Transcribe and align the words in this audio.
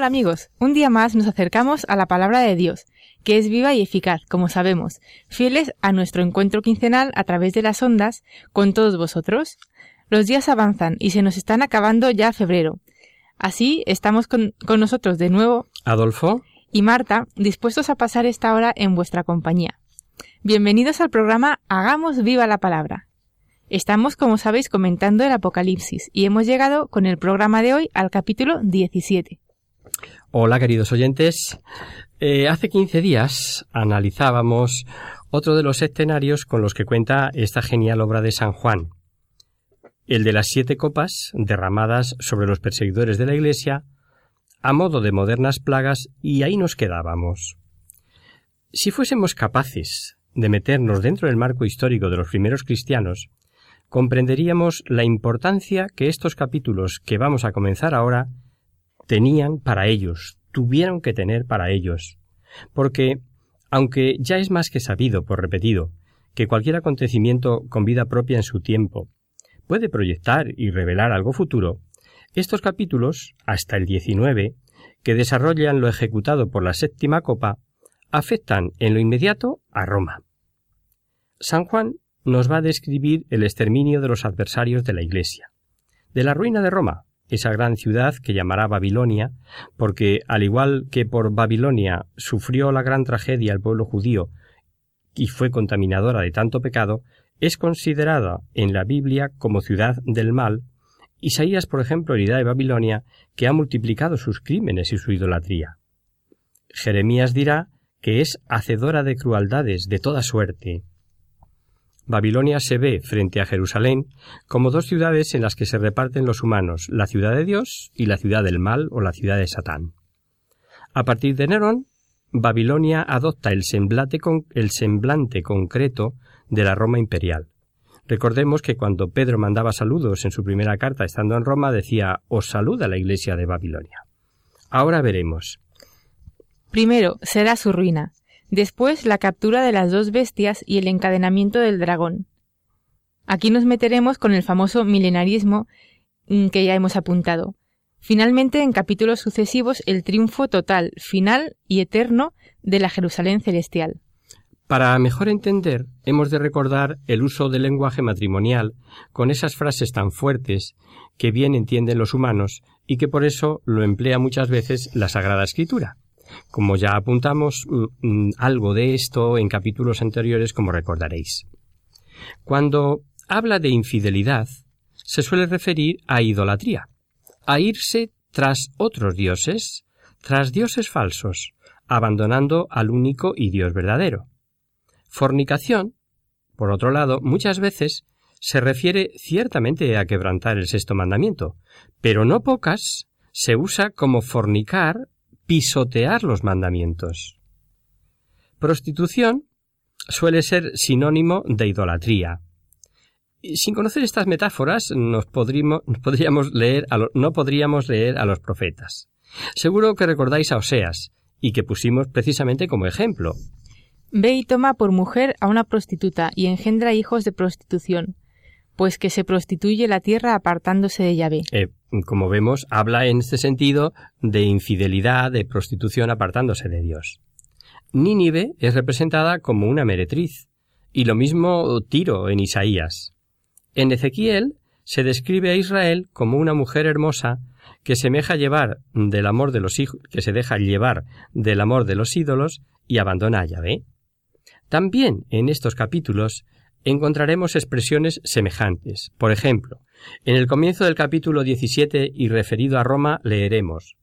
Hola 0.00 0.06
amigos, 0.06 0.48
un 0.58 0.72
día 0.72 0.88
más 0.88 1.14
nos 1.14 1.26
acercamos 1.26 1.84
a 1.86 1.94
la 1.94 2.06
palabra 2.06 2.40
de 2.40 2.56
Dios, 2.56 2.86
que 3.22 3.36
es 3.36 3.50
viva 3.50 3.74
y 3.74 3.82
eficaz, 3.82 4.22
como 4.30 4.48
sabemos, 4.48 4.98
fieles 5.28 5.74
a 5.82 5.92
nuestro 5.92 6.22
encuentro 6.22 6.62
quincenal 6.62 7.12
a 7.16 7.24
través 7.24 7.52
de 7.52 7.60
las 7.60 7.82
ondas 7.82 8.24
con 8.54 8.72
todos 8.72 8.96
vosotros. 8.96 9.58
Los 10.08 10.26
días 10.26 10.48
avanzan 10.48 10.96
y 11.00 11.10
se 11.10 11.20
nos 11.20 11.36
están 11.36 11.60
acabando 11.60 12.10
ya 12.10 12.32
febrero. 12.32 12.78
Así 13.36 13.82
estamos 13.84 14.26
con, 14.26 14.54
con 14.66 14.80
nosotros 14.80 15.18
de 15.18 15.28
nuevo 15.28 15.68
Adolfo, 15.84 16.40
y 16.72 16.80
Marta, 16.80 17.26
dispuestos 17.36 17.90
a 17.90 17.96
pasar 17.96 18.24
esta 18.24 18.54
hora 18.54 18.72
en 18.74 18.94
vuestra 18.94 19.22
compañía. 19.22 19.78
Bienvenidos 20.42 21.02
al 21.02 21.10
programa 21.10 21.60
Hagamos 21.68 22.22
viva 22.22 22.46
la 22.46 22.56
palabra. 22.56 23.06
Estamos, 23.68 24.16
como 24.16 24.38
sabéis, 24.38 24.70
comentando 24.70 25.24
el 25.24 25.32
Apocalipsis 25.32 26.08
y 26.14 26.24
hemos 26.24 26.46
llegado 26.46 26.88
con 26.88 27.04
el 27.04 27.18
programa 27.18 27.60
de 27.60 27.74
hoy 27.74 27.90
al 27.92 28.10
capítulo 28.10 28.60
17. 28.62 29.40
Hola 30.30 30.58
queridos 30.58 30.92
oyentes. 30.92 31.58
Eh, 32.18 32.48
hace 32.48 32.68
15 32.68 33.00
días 33.00 33.66
analizábamos 33.72 34.84
otro 35.30 35.56
de 35.56 35.62
los 35.62 35.82
escenarios 35.82 36.44
con 36.44 36.62
los 36.62 36.74
que 36.74 36.84
cuenta 36.84 37.30
esta 37.34 37.62
genial 37.62 38.00
obra 38.00 38.20
de 38.20 38.32
San 38.32 38.52
Juan, 38.52 38.90
el 40.06 40.24
de 40.24 40.32
las 40.32 40.48
siete 40.48 40.76
copas 40.76 41.30
derramadas 41.34 42.16
sobre 42.18 42.46
los 42.46 42.60
perseguidores 42.60 43.18
de 43.18 43.26
la 43.26 43.34
Iglesia 43.34 43.84
a 44.62 44.72
modo 44.72 45.00
de 45.00 45.12
modernas 45.12 45.58
plagas 45.58 46.08
y 46.20 46.42
ahí 46.42 46.56
nos 46.56 46.76
quedábamos. 46.76 47.56
Si 48.72 48.90
fuésemos 48.90 49.34
capaces 49.34 50.16
de 50.34 50.48
meternos 50.48 51.02
dentro 51.02 51.28
del 51.28 51.36
marco 51.36 51.64
histórico 51.64 52.10
de 52.10 52.16
los 52.16 52.28
primeros 52.28 52.62
cristianos, 52.62 53.28
comprenderíamos 53.88 54.84
la 54.86 55.04
importancia 55.04 55.86
que 55.94 56.08
estos 56.08 56.34
capítulos 56.36 57.00
que 57.04 57.18
vamos 57.18 57.44
a 57.44 57.52
comenzar 57.52 57.94
ahora 57.94 58.28
tenían 59.10 59.58
para 59.58 59.88
ellos, 59.88 60.38
tuvieron 60.52 61.00
que 61.00 61.12
tener 61.12 61.44
para 61.44 61.72
ellos. 61.72 62.20
Porque, 62.72 63.16
aunque 63.68 64.14
ya 64.20 64.38
es 64.38 64.52
más 64.52 64.70
que 64.70 64.78
sabido 64.78 65.24
por 65.24 65.40
repetido, 65.40 65.90
que 66.32 66.46
cualquier 66.46 66.76
acontecimiento 66.76 67.62
con 67.68 67.84
vida 67.84 68.04
propia 68.04 68.36
en 68.36 68.44
su 68.44 68.60
tiempo 68.60 69.08
puede 69.66 69.88
proyectar 69.88 70.46
y 70.56 70.70
revelar 70.70 71.10
algo 71.10 71.32
futuro, 71.32 71.80
estos 72.34 72.60
capítulos, 72.60 73.34
hasta 73.46 73.76
el 73.76 73.84
19, 73.84 74.54
que 75.02 75.16
desarrollan 75.16 75.80
lo 75.80 75.88
ejecutado 75.88 76.48
por 76.48 76.62
la 76.62 76.72
séptima 76.72 77.20
copa, 77.20 77.56
afectan 78.12 78.70
en 78.78 78.94
lo 78.94 79.00
inmediato 79.00 79.58
a 79.72 79.86
Roma. 79.86 80.22
San 81.40 81.64
Juan 81.64 81.94
nos 82.24 82.48
va 82.48 82.58
a 82.58 82.62
describir 82.62 83.24
el 83.28 83.42
exterminio 83.42 84.00
de 84.00 84.06
los 84.06 84.24
adversarios 84.24 84.84
de 84.84 84.92
la 84.92 85.02
Iglesia, 85.02 85.48
de 86.14 86.22
la 86.22 86.32
ruina 86.32 86.62
de 86.62 86.70
Roma, 86.70 87.06
esa 87.30 87.50
gran 87.52 87.76
ciudad 87.76 88.14
que 88.22 88.34
llamará 88.34 88.66
Babilonia, 88.66 89.30
porque 89.76 90.20
al 90.28 90.42
igual 90.42 90.86
que 90.90 91.06
por 91.06 91.32
Babilonia 91.32 92.06
sufrió 92.16 92.72
la 92.72 92.82
gran 92.82 93.04
tragedia 93.04 93.52
el 93.52 93.60
pueblo 93.60 93.84
judío 93.84 94.28
y 95.14 95.26
fue 95.26 95.50
contaminadora 95.50 96.20
de 96.20 96.30
tanto 96.30 96.60
pecado, 96.60 97.02
es 97.40 97.56
considerada 97.56 98.38
en 98.54 98.72
la 98.72 98.84
Biblia 98.84 99.30
como 99.38 99.60
ciudad 99.60 99.96
del 100.04 100.32
mal. 100.32 100.62
Isaías, 101.20 101.66
por 101.66 101.80
ejemplo, 101.80 102.14
herida 102.14 102.36
de 102.36 102.44
Babilonia, 102.44 103.02
que 103.34 103.46
ha 103.46 103.52
multiplicado 103.52 104.16
sus 104.16 104.40
crímenes 104.40 104.92
y 104.92 104.98
su 104.98 105.12
idolatría. 105.12 105.76
Jeremías 106.68 107.34
dirá 107.34 107.68
que 108.00 108.20
es 108.20 108.38
hacedora 108.48 109.02
de 109.02 109.16
crueldades 109.16 109.86
de 109.88 109.98
toda 109.98 110.22
suerte. 110.22 110.82
Babilonia 112.10 112.58
se 112.58 112.76
ve 112.76 113.00
frente 113.00 113.40
a 113.40 113.46
Jerusalén 113.46 114.06
como 114.48 114.72
dos 114.72 114.86
ciudades 114.86 115.32
en 115.34 115.42
las 115.42 115.54
que 115.54 115.64
se 115.64 115.78
reparten 115.78 116.26
los 116.26 116.42
humanos, 116.42 116.88
la 116.90 117.06
ciudad 117.06 117.36
de 117.36 117.44
Dios 117.44 117.92
y 117.94 118.06
la 118.06 118.16
ciudad 118.16 118.42
del 118.42 118.58
mal 118.58 118.88
o 118.90 119.00
la 119.00 119.12
ciudad 119.12 119.38
de 119.38 119.46
Satán. 119.46 119.92
A 120.92 121.04
partir 121.04 121.36
de 121.36 121.46
Nerón, 121.46 121.86
Babilonia 122.32 123.00
adopta 123.00 123.52
el 123.52 123.62
semblante, 123.62 124.18
el 124.54 124.70
semblante 124.70 125.42
concreto 125.42 126.14
de 126.48 126.64
la 126.64 126.74
Roma 126.74 126.98
imperial. 126.98 127.46
Recordemos 128.08 128.60
que 128.60 128.76
cuando 128.76 129.10
Pedro 129.10 129.38
mandaba 129.38 129.72
saludos 129.72 130.24
en 130.24 130.32
su 130.32 130.42
primera 130.42 130.78
carta 130.78 131.04
estando 131.04 131.36
en 131.36 131.44
Roma 131.44 131.70
decía 131.70 132.22
Os 132.26 132.46
saluda 132.46 132.88
la 132.88 132.98
iglesia 132.98 133.36
de 133.36 133.46
Babilonia. 133.46 134.02
Ahora 134.68 135.00
veremos. 135.00 135.60
Primero 136.72 137.18
será 137.22 137.54
su 137.54 137.70
ruina, 137.70 138.10
después 138.50 139.06
la 139.06 139.18
captura 139.18 139.64
de 139.64 139.72
las 139.72 139.90
dos 139.90 140.10
bestias 140.10 140.62
y 140.66 140.78
el 140.78 140.88
encadenamiento 140.88 141.58
del 141.58 141.78
dragón. 141.78 142.26
Aquí 143.26 143.50
nos 143.50 143.64
meteremos 143.64 144.18
con 144.18 144.32
el 144.32 144.42
famoso 144.42 144.84
milenarismo 144.84 145.66
mm, 146.26 146.48
que 146.48 146.64
ya 146.64 146.74
hemos 146.74 146.96
apuntado. 146.96 147.54
Finalmente, 148.00 148.62
en 148.62 148.72
capítulos 148.72 149.20
sucesivos, 149.20 149.82
el 149.86 150.02
triunfo 150.02 150.48
total, 150.48 150.92
final 150.96 151.56
y 151.68 151.80
eterno 151.80 152.32
de 152.62 152.80
la 152.80 152.88
Jerusalén 152.88 153.40
celestial. 153.40 154.00
Para 154.66 154.98
mejor 154.98 155.28
entender, 155.28 155.86
hemos 156.04 156.30
de 156.30 156.38
recordar 156.38 156.98
el 157.06 157.22
uso 157.22 157.48
del 157.48 157.62
lenguaje 157.62 158.02
matrimonial 158.02 158.72
con 159.12 159.30
esas 159.30 159.56
frases 159.56 159.92
tan 159.92 160.12
fuertes 160.12 160.74
que 161.18 161.32
bien 161.32 161.54
entienden 161.54 161.98
los 161.98 162.14
humanos 162.14 162.62
y 162.86 162.96
que 162.96 163.08
por 163.08 163.24
eso 163.24 163.60
lo 163.64 163.82
emplea 163.82 164.18
muchas 164.18 164.48
veces 164.48 164.90
la 164.94 165.08
Sagrada 165.08 165.44
Escritura. 165.44 165.96
Como 166.50 166.76
ya 166.76 166.96
apuntamos 166.96 167.66
mm, 167.68 168.06
mm, 168.06 168.30
algo 168.38 168.74
de 168.74 168.94
esto 168.94 169.38
en 169.38 169.48
capítulos 169.48 170.02
anteriores, 170.02 170.52
como 170.52 170.72
recordaréis. 170.72 171.46
Cuando 172.44 173.02
habla 173.28 173.58
de 173.58 173.68
infidelidad, 173.68 174.48
se 174.94 175.22
suele 175.22 175.46
referir 175.46 175.96
a 176.06 176.22
idolatría, 176.22 176.86
a 177.46 177.60
irse 177.60 178.10
tras 178.30 178.68
otros 178.76 179.14
dioses, 179.14 179.84
tras 180.20 180.52
dioses 180.52 180.88
falsos, 180.88 181.52
abandonando 181.86 182.66
al 182.70 182.90
único 182.90 183.32
y 183.34 183.50
Dios 183.50 183.72
verdadero. 183.72 184.26
Fornicación, 185.08 185.94
por 186.56 186.70
otro 186.70 186.90
lado, 186.90 187.20
muchas 187.22 187.58
veces 187.58 188.04
se 188.40 188.60
refiere 188.60 189.10
ciertamente 189.16 189.96
a 189.96 190.06
quebrantar 190.06 190.56
el 190.58 190.66
sexto 190.66 190.94
mandamiento, 190.94 191.56
pero 192.00 192.24
no 192.24 192.40
pocas 192.40 193.06
se 193.32 193.56
usa 193.56 193.90
como 193.90 194.22
fornicar, 194.22 195.08
pisotear 195.50 196.22
los 196.22 196.44
mandamientos. 196.44 197.40
Prostitución 198.60 199.48
suele 199.96 200.42
ser 200.42 200.70
sinónimo 200.76 201.42
de 201.44 201.66
idolatría. 201.66 202.38
Sin 203.54 203.74
conocer 203.74 204.04
estas 204.04 204.28
metáforas, 204.28 204.92
nos 204.94 205.26
podríamos, 205.26 205.82
leer 206.52 206.86
no 207.14 207.32
podríamos 207.32 207.88
leer 207.88 208.16
a 208.18 208.26
los 208.26 208.38
profetas. 208.38 209.08
Seguro 209.56 209.96
que 209.96 210.06
recordáis 210.06 210.52
a 210.52 210.56
Oseas, 210.56 211.10
y 211.40 211.50
que 211.50 211.64
pusimos 211.64 212.06
precisamente 212.06 212.68
como 212.68 212.86
ejemplo. 212.86 213.32
Ve 214.12 214.34
y 214.34 214.44
toma 214.44 214.74
por 214.74 214.92
mujer 214.92 215.34
a 215.40 215.48
una 215.48 215.64
prostituta 215.64 216.30
y 216.36 216.46
engendra 216.46 216.94
hijos 216.94 217.24
de 217.24 217.32
prostitución, 217.32 218.14
pues 218.80 218.96
que 218.96 219.10
se 219.10 219.24
prostituye 219.24 219.88
la 219.88 220.00
tierra 220.00 220.34
apartándose 220.34 221.02
de 221.02 221.14
Yahvé. 221.14 221.42
Eh, 221.52 221.66
como 222.06 222.30
vemos, 222.30 222.66
habla 222.70 223.04
en 223.08 223.18
este 223.18 223.36
sentido 223.36 223.92
de 224.22 224.40
infidelidad, 224.44 225.30
de 225.30 225.44
prostitución 225.44 226.08
apartándose 226.08 226.70
de 226.70 226.80
Dios. 226.80 227.20
Nínive 227.92 228.52
es 228.58 228.72
representada 228.72 229.40
como 229.40 229.68
una 229.68 229.84
meretriz, 229.84 230.48
y 230.94 231.04
lo 231.04 231.14
mismo 231.14 231.82
Tiro 231.82 232.30
en 232.30 232.40
Isaías. 232.40 233.12
En 233.74 233.92
Ezequiel 233.92 234.54
se 234.84 235.04
describe 235.04 235.50
a 235.50 235.56
Israel 235.56 236.06
como 236.14 236.38
una 236.38 236.54
mujer 236.54 236.86
hermosa 236.86 237.36
que 237.84 237.96
semeja 237.96 238.36
llevar 238.36 238.78
del 238.94 239.26
amor 239.26 239.52
de 239.52 239.60
los 239.60 239.78
hijos, 239.78 240.00
que 240.10 240.22
se 240.22 240.32
deja 240.32 240.56
llevar 240.56 241.04
del 241.34 241.60
amor 241.60 241.84
de 241.84 241.96
los 241.96 242.16
ídolos 242.16 242.62
y 242.86 242.96
abandona 242.96 243.40
a 243.40 243.46
Yahvé. 243.46 243.84
También 244.70 245.26
en 245.28 245.50
estos 245.50 245.74
capítulos 245.74 246.46
encontraremos 246.84 247.56
expresiones 247.56 248.20
semejantes. 248.24 249.10
Por 249.18 249.32
ejemplo, 249.32 249.80
en 250.24 250.36
el 250.36 250.46
comienzo 250.46 250.84
del 250.84 250.94
capítulo 250.94 251.42
17 251.42 252.10
y 252.12 252.28
referido 252.28 252.78
a 252.78 252.84
Roma 252.84 253.20
leeremos 253.22 253.96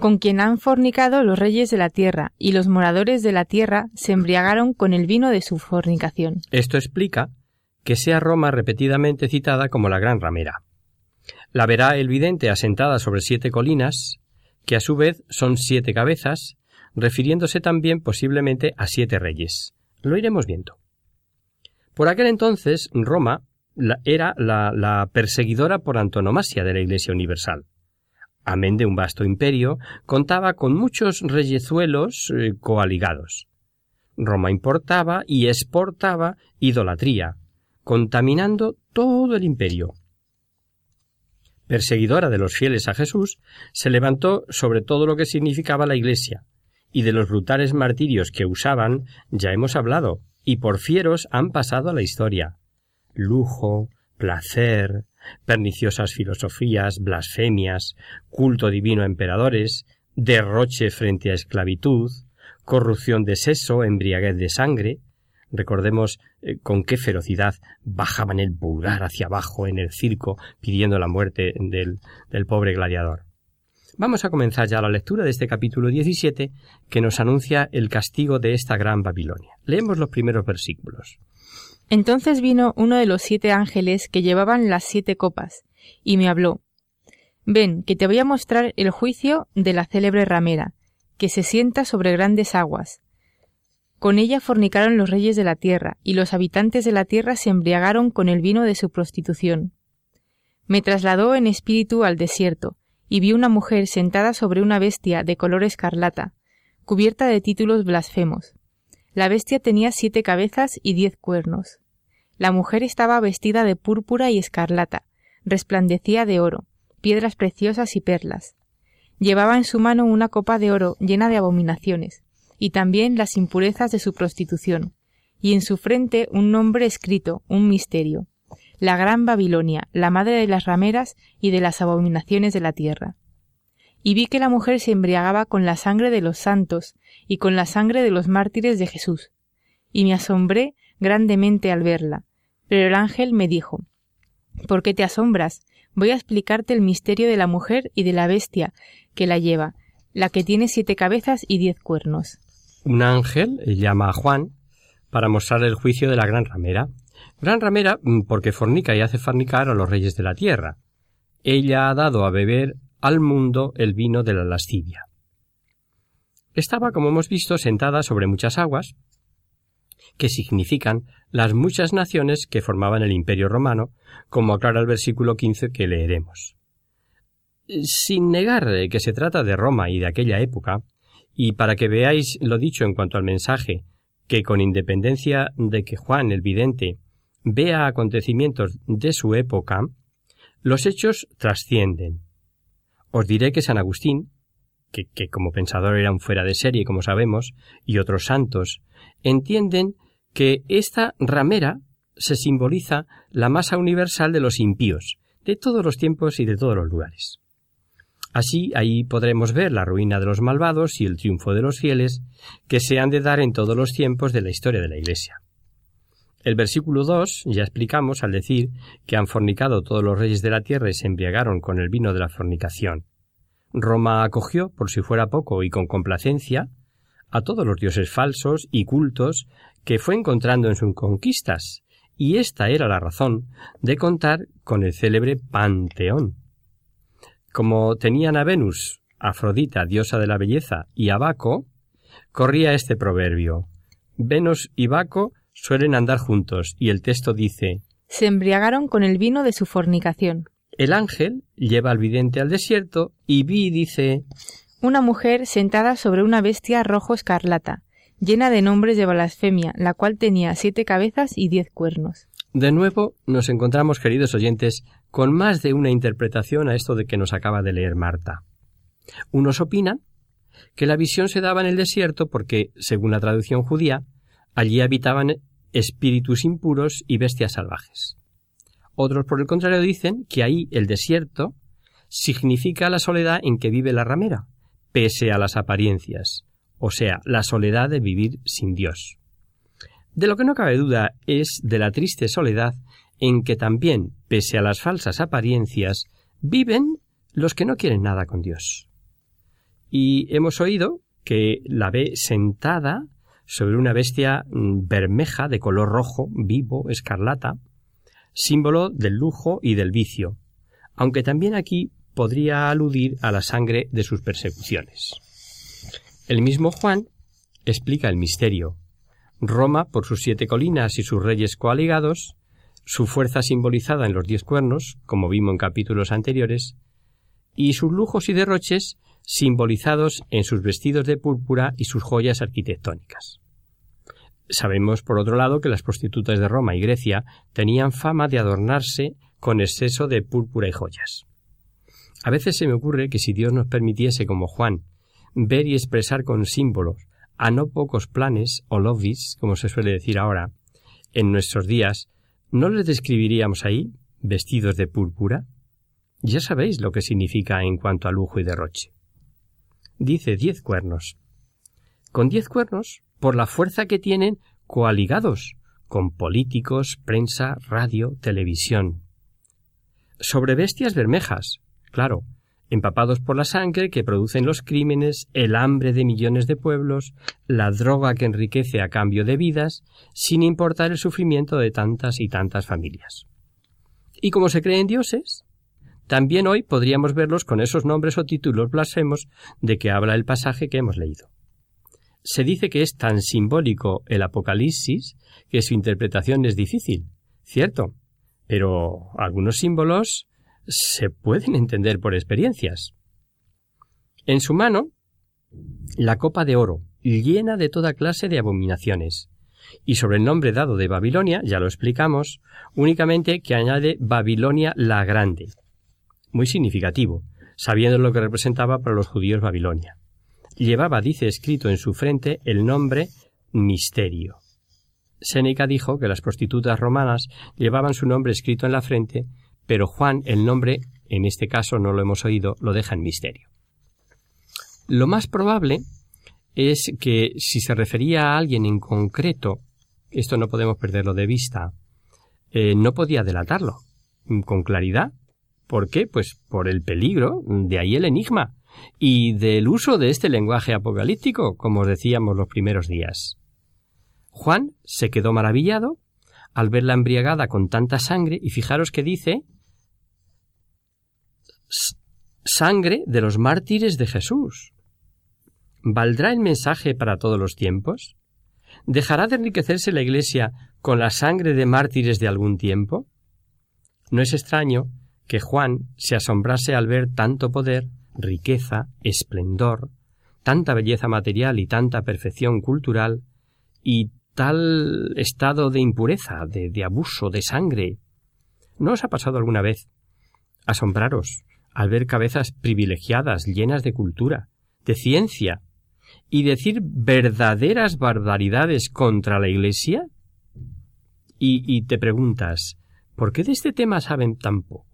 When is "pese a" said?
284.92-285.38, 294.28-294.62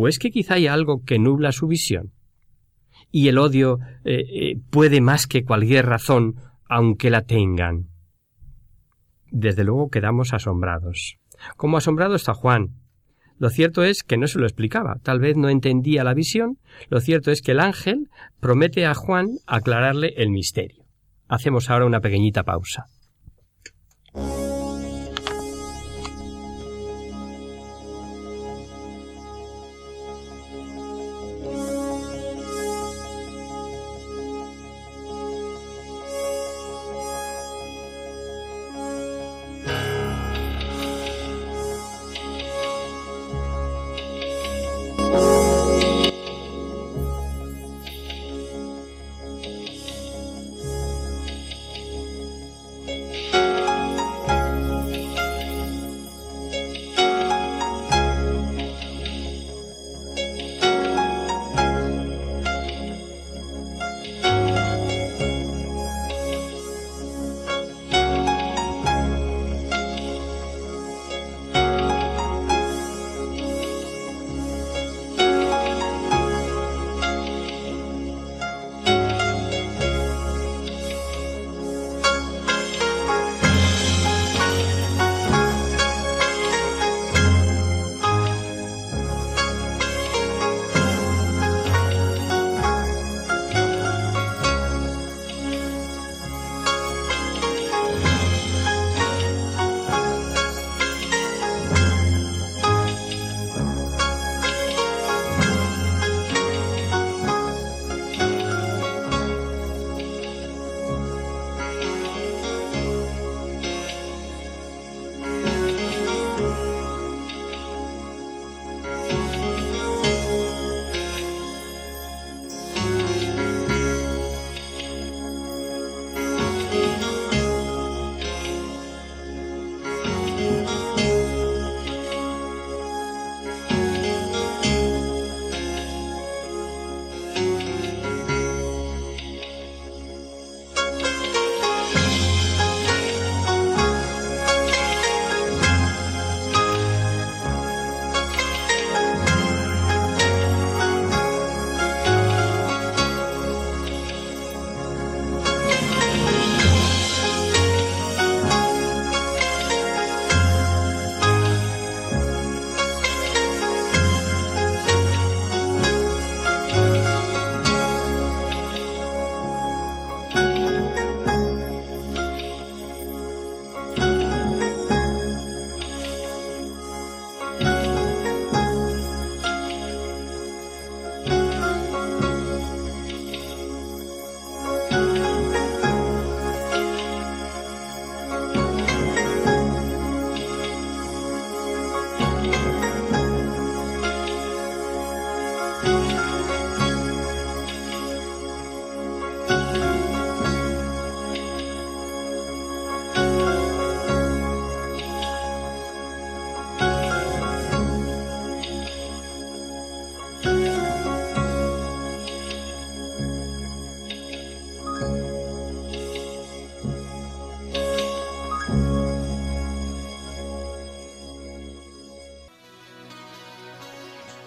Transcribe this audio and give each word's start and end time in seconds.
¿O 0.00 0.06
es 0.06 0.20
que 0.20 0.30
quizá 0.30 0.54
hay 0.54 0.68
algo 0.68 1.02
que 1.04 1.18
nubla 1.18 1.50
su 1.50 1.66
visión? 1.66 2.12
Y 3.10 3.26
el 3.26 3.36
odio 3.36 3.80
eh, 4.04 4.20
eh, 4.30 4.54
puede 4.70 5.00
más 5.00 5.26
que 5.26 5.42
cualquier 5.42 5.86
razón, 5.86 6.36
aunque 6.68 7.10
la 7.10 7.22
tengan. 7.22 7.88
Desde 9.32 9.64
luego 9.64 9.90
quedamos 9.90 10.32
asombrados. 10.32 11.16
Como 11.56 11.78
asombrado 11.78 12.14
está 12.14 12.32
Juan. 12.32 12.76
Lo 13.38 13.50
cierto 13.50 13.82
es 13.82 14.04
que 14.04 14.16
no 14.16 14.28
se 14.28 14.38
lo 14.38 14.46
explicaba, 14.46 15.00
tal 15.02 15.18
vez 15.18 15.36
no 15.36 15.48
entendía 15.48 16.04
la 16.04 16.14
visión, 16.14 16.58
lo 16.90 17.00
cierto 17.00 17.32
es 17.32 17.42
que 17.42 17.50
el 17.50 17.58
ángel 17.58 18.08
promete 18.38 18.86
a 18.86 18.94
Juan 18.94 19.26
aclararle 19.48 20.14
el 20.16 20.30
misterio. 20.30 20.84
Hacemos 21.26 21.70
ahora 21.70 21.86
una 21.86 22.00
pequeñita 22.00 22.44
pausa. 22.44 22.84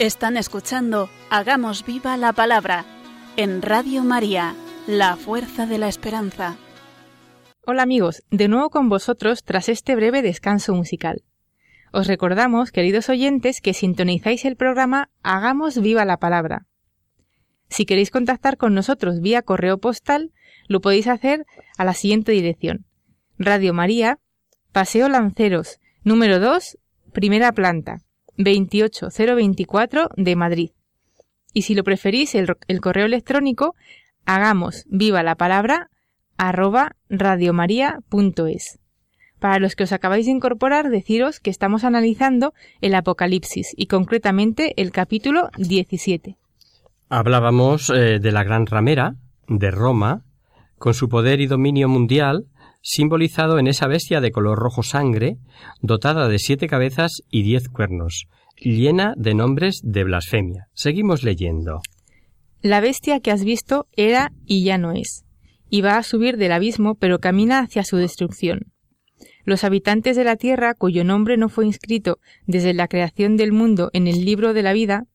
Están 0.01 0.35
escuchando 0.35 1.11
Hagamos 1.29 1.85
viva 1.85 2.17
la 2.17 2.33
palabra 2.33 2.85
en 3.37 3.61
Radio 3.61 4.03
María, 4.03 4.55
la 4.87 5.15
fuerza 5.15 5.67
de 5.67 5.77
la 5.77 5.89
esperanza. 5.89 6.57
Hola 7.67 7.83
amigos, 7.83 8.23
de 8.31 8.47
nuevo 8.47 8.71
con 8.71 8.89
vosotros 8.89 9.43
tras 9.43 9.69
este 9.69 9.95
breve 9.95 10.23
descanso 10.23 10.73
musical. 10.73 11.21
Os 11.91 12.07
recordamos, 12.07 12.71
queridos 12.71 13.09
oyentes, 13.09 13.61
que 13.61 13.75
sintonizáis 13.75 14.43
el 14.45 14.55
programa 14.55 15.11
Hagamos 15.21 15.79
viva 15.79 16.03
la 16.03 16.17
palabra. 16.17 16.65
Si 17.69 17.85
queréis 17.85 18.09
contactar 18.09 18.57
con 18.57 18.73
nosotros 18.73 19.21
vía 19.21 19.43
correo 19.43 19.77
postal, 19.77 20.31
lo 20.67 20.81
podéis 20.81 21.05
hacer 21.05 21.45
a 21.77 21.85
la 21.85 21.93
siguiente 21.93 22.31
dirección. 22.31 22.87
Radio 23.37 23.71
María, 23.75 24.17
Paseo 24.71 25.09
Lanceros, 25.09 25.79
número 26.03 26.39
2, 26.39 26.79
primera 27.13 27.51
planta, 27.51 27.99
28024 28.37 30.09
de 30.15 30.35
Madrid. 30.35 30.71
Y 31.53 31.63
si 31.63 31.75
lo 31.75 31.83
preferís, 31.83 32.35
el, 32.35 32.81
correo 32.81 33.05
electrónico, 33.05 33.75
hagamos 34.25 34.85
viva 34.87 35.23
la 35.23 35.35
palabra 35.35 35.89
arroba 36.37 36.95
radiomaria.es. 37.09 38.79
Para 39.39 39.59
los 39.59 39.75
que 39.75 39.83
os 39.83 39.91
acabáis 39.91 40.27
de 40.27 40.31
incorporar, 40.31 40.89
deciros 40.89 41.39
que 41.39 41.49
estamos 41.49 41.83
analizando 41.83 42.53
el 42.79 42.95
Apocalipsis 42.95 43.73
y 43.75 43.87
concretamente 43.87 44.73
el 44.81 44.91
capítulo 44.91 45.49
17. 45.57 46.37
Hablábamos 47.09 47.89
eh, 47.89 48.19
de 48.19 48.31
la 48.31 48.43
gran 48.43 48.65
ramera 48.65 49.15
de 49.47 49.71
Roma, 49.71 50.23
con 50.77 50.93
su 50.93 51.09
poder 51.09 51.41
y 51.41 51.47
dominio 51.47 51.89
mundial, 51.89 52.45
simbolizado 52.81 53.59
en 53.59 53.67
esa 53.67 53.87
bestia 53.87 54.21
de 54.21 54.31
color 54.31 54.59
rojo 54.59 54.83
sangre, 54.83 55.37
dotada 55.81 56.27
de 56.27 56.39
siete 56.39 56.67
cabezas 56.67 57.21
y 57.29 57.43
diez 57.43 57.69
cuernos, 57.69 58.27
llena 58.57 59.13
de 59.17 59.33
nombres 59.33 59.81
de 59.83 60.03
blasfemia. 60.03 60.67
Seguimos 60.73 61.23
leyendo. 61.23 61.81
La 62.61 62.79
bestia 62.79 63.19
que 63.19 63.31
has 63.31 63.43
visto 63.43 63.87
era 63.95 64.31
y 64.45 64.63
ya 64.63 64.77
no 64.77 64.91
es, 64.91 65.25
y 65.69 65.81
va 65.81 65.97
a 65.97 66.03
subir 66.03 66.37
del 66.37 66.51
abismo, 66.51 66.95
pero 66.95 67.19
camina 67.19 67.59
hacia 67.59 67.83
su 67.83 67.97
destrucción. 67.97 68.71
Los 69.45 69.63
habitantes 69.63 70.15
de 70.15 70.23
la 70.23 70.35
tierra, 70.35 70.75
cuyo 70.75 71.03
nombre 71.03 71.37
no 71.37 71.49
fue 71.49 71.65
inscrito 71.65 72.19
desde 72.45 72.73
la 72.73 72.87
creación 72.87 73.37
del 73.37 73.51
mundo 73.51 73.89
en 73.93 74.07
el 74.07 74.25
libro 74.25 74.53
de 74.53 74.61
la 74.61 74.73
vida, 74.73 75.05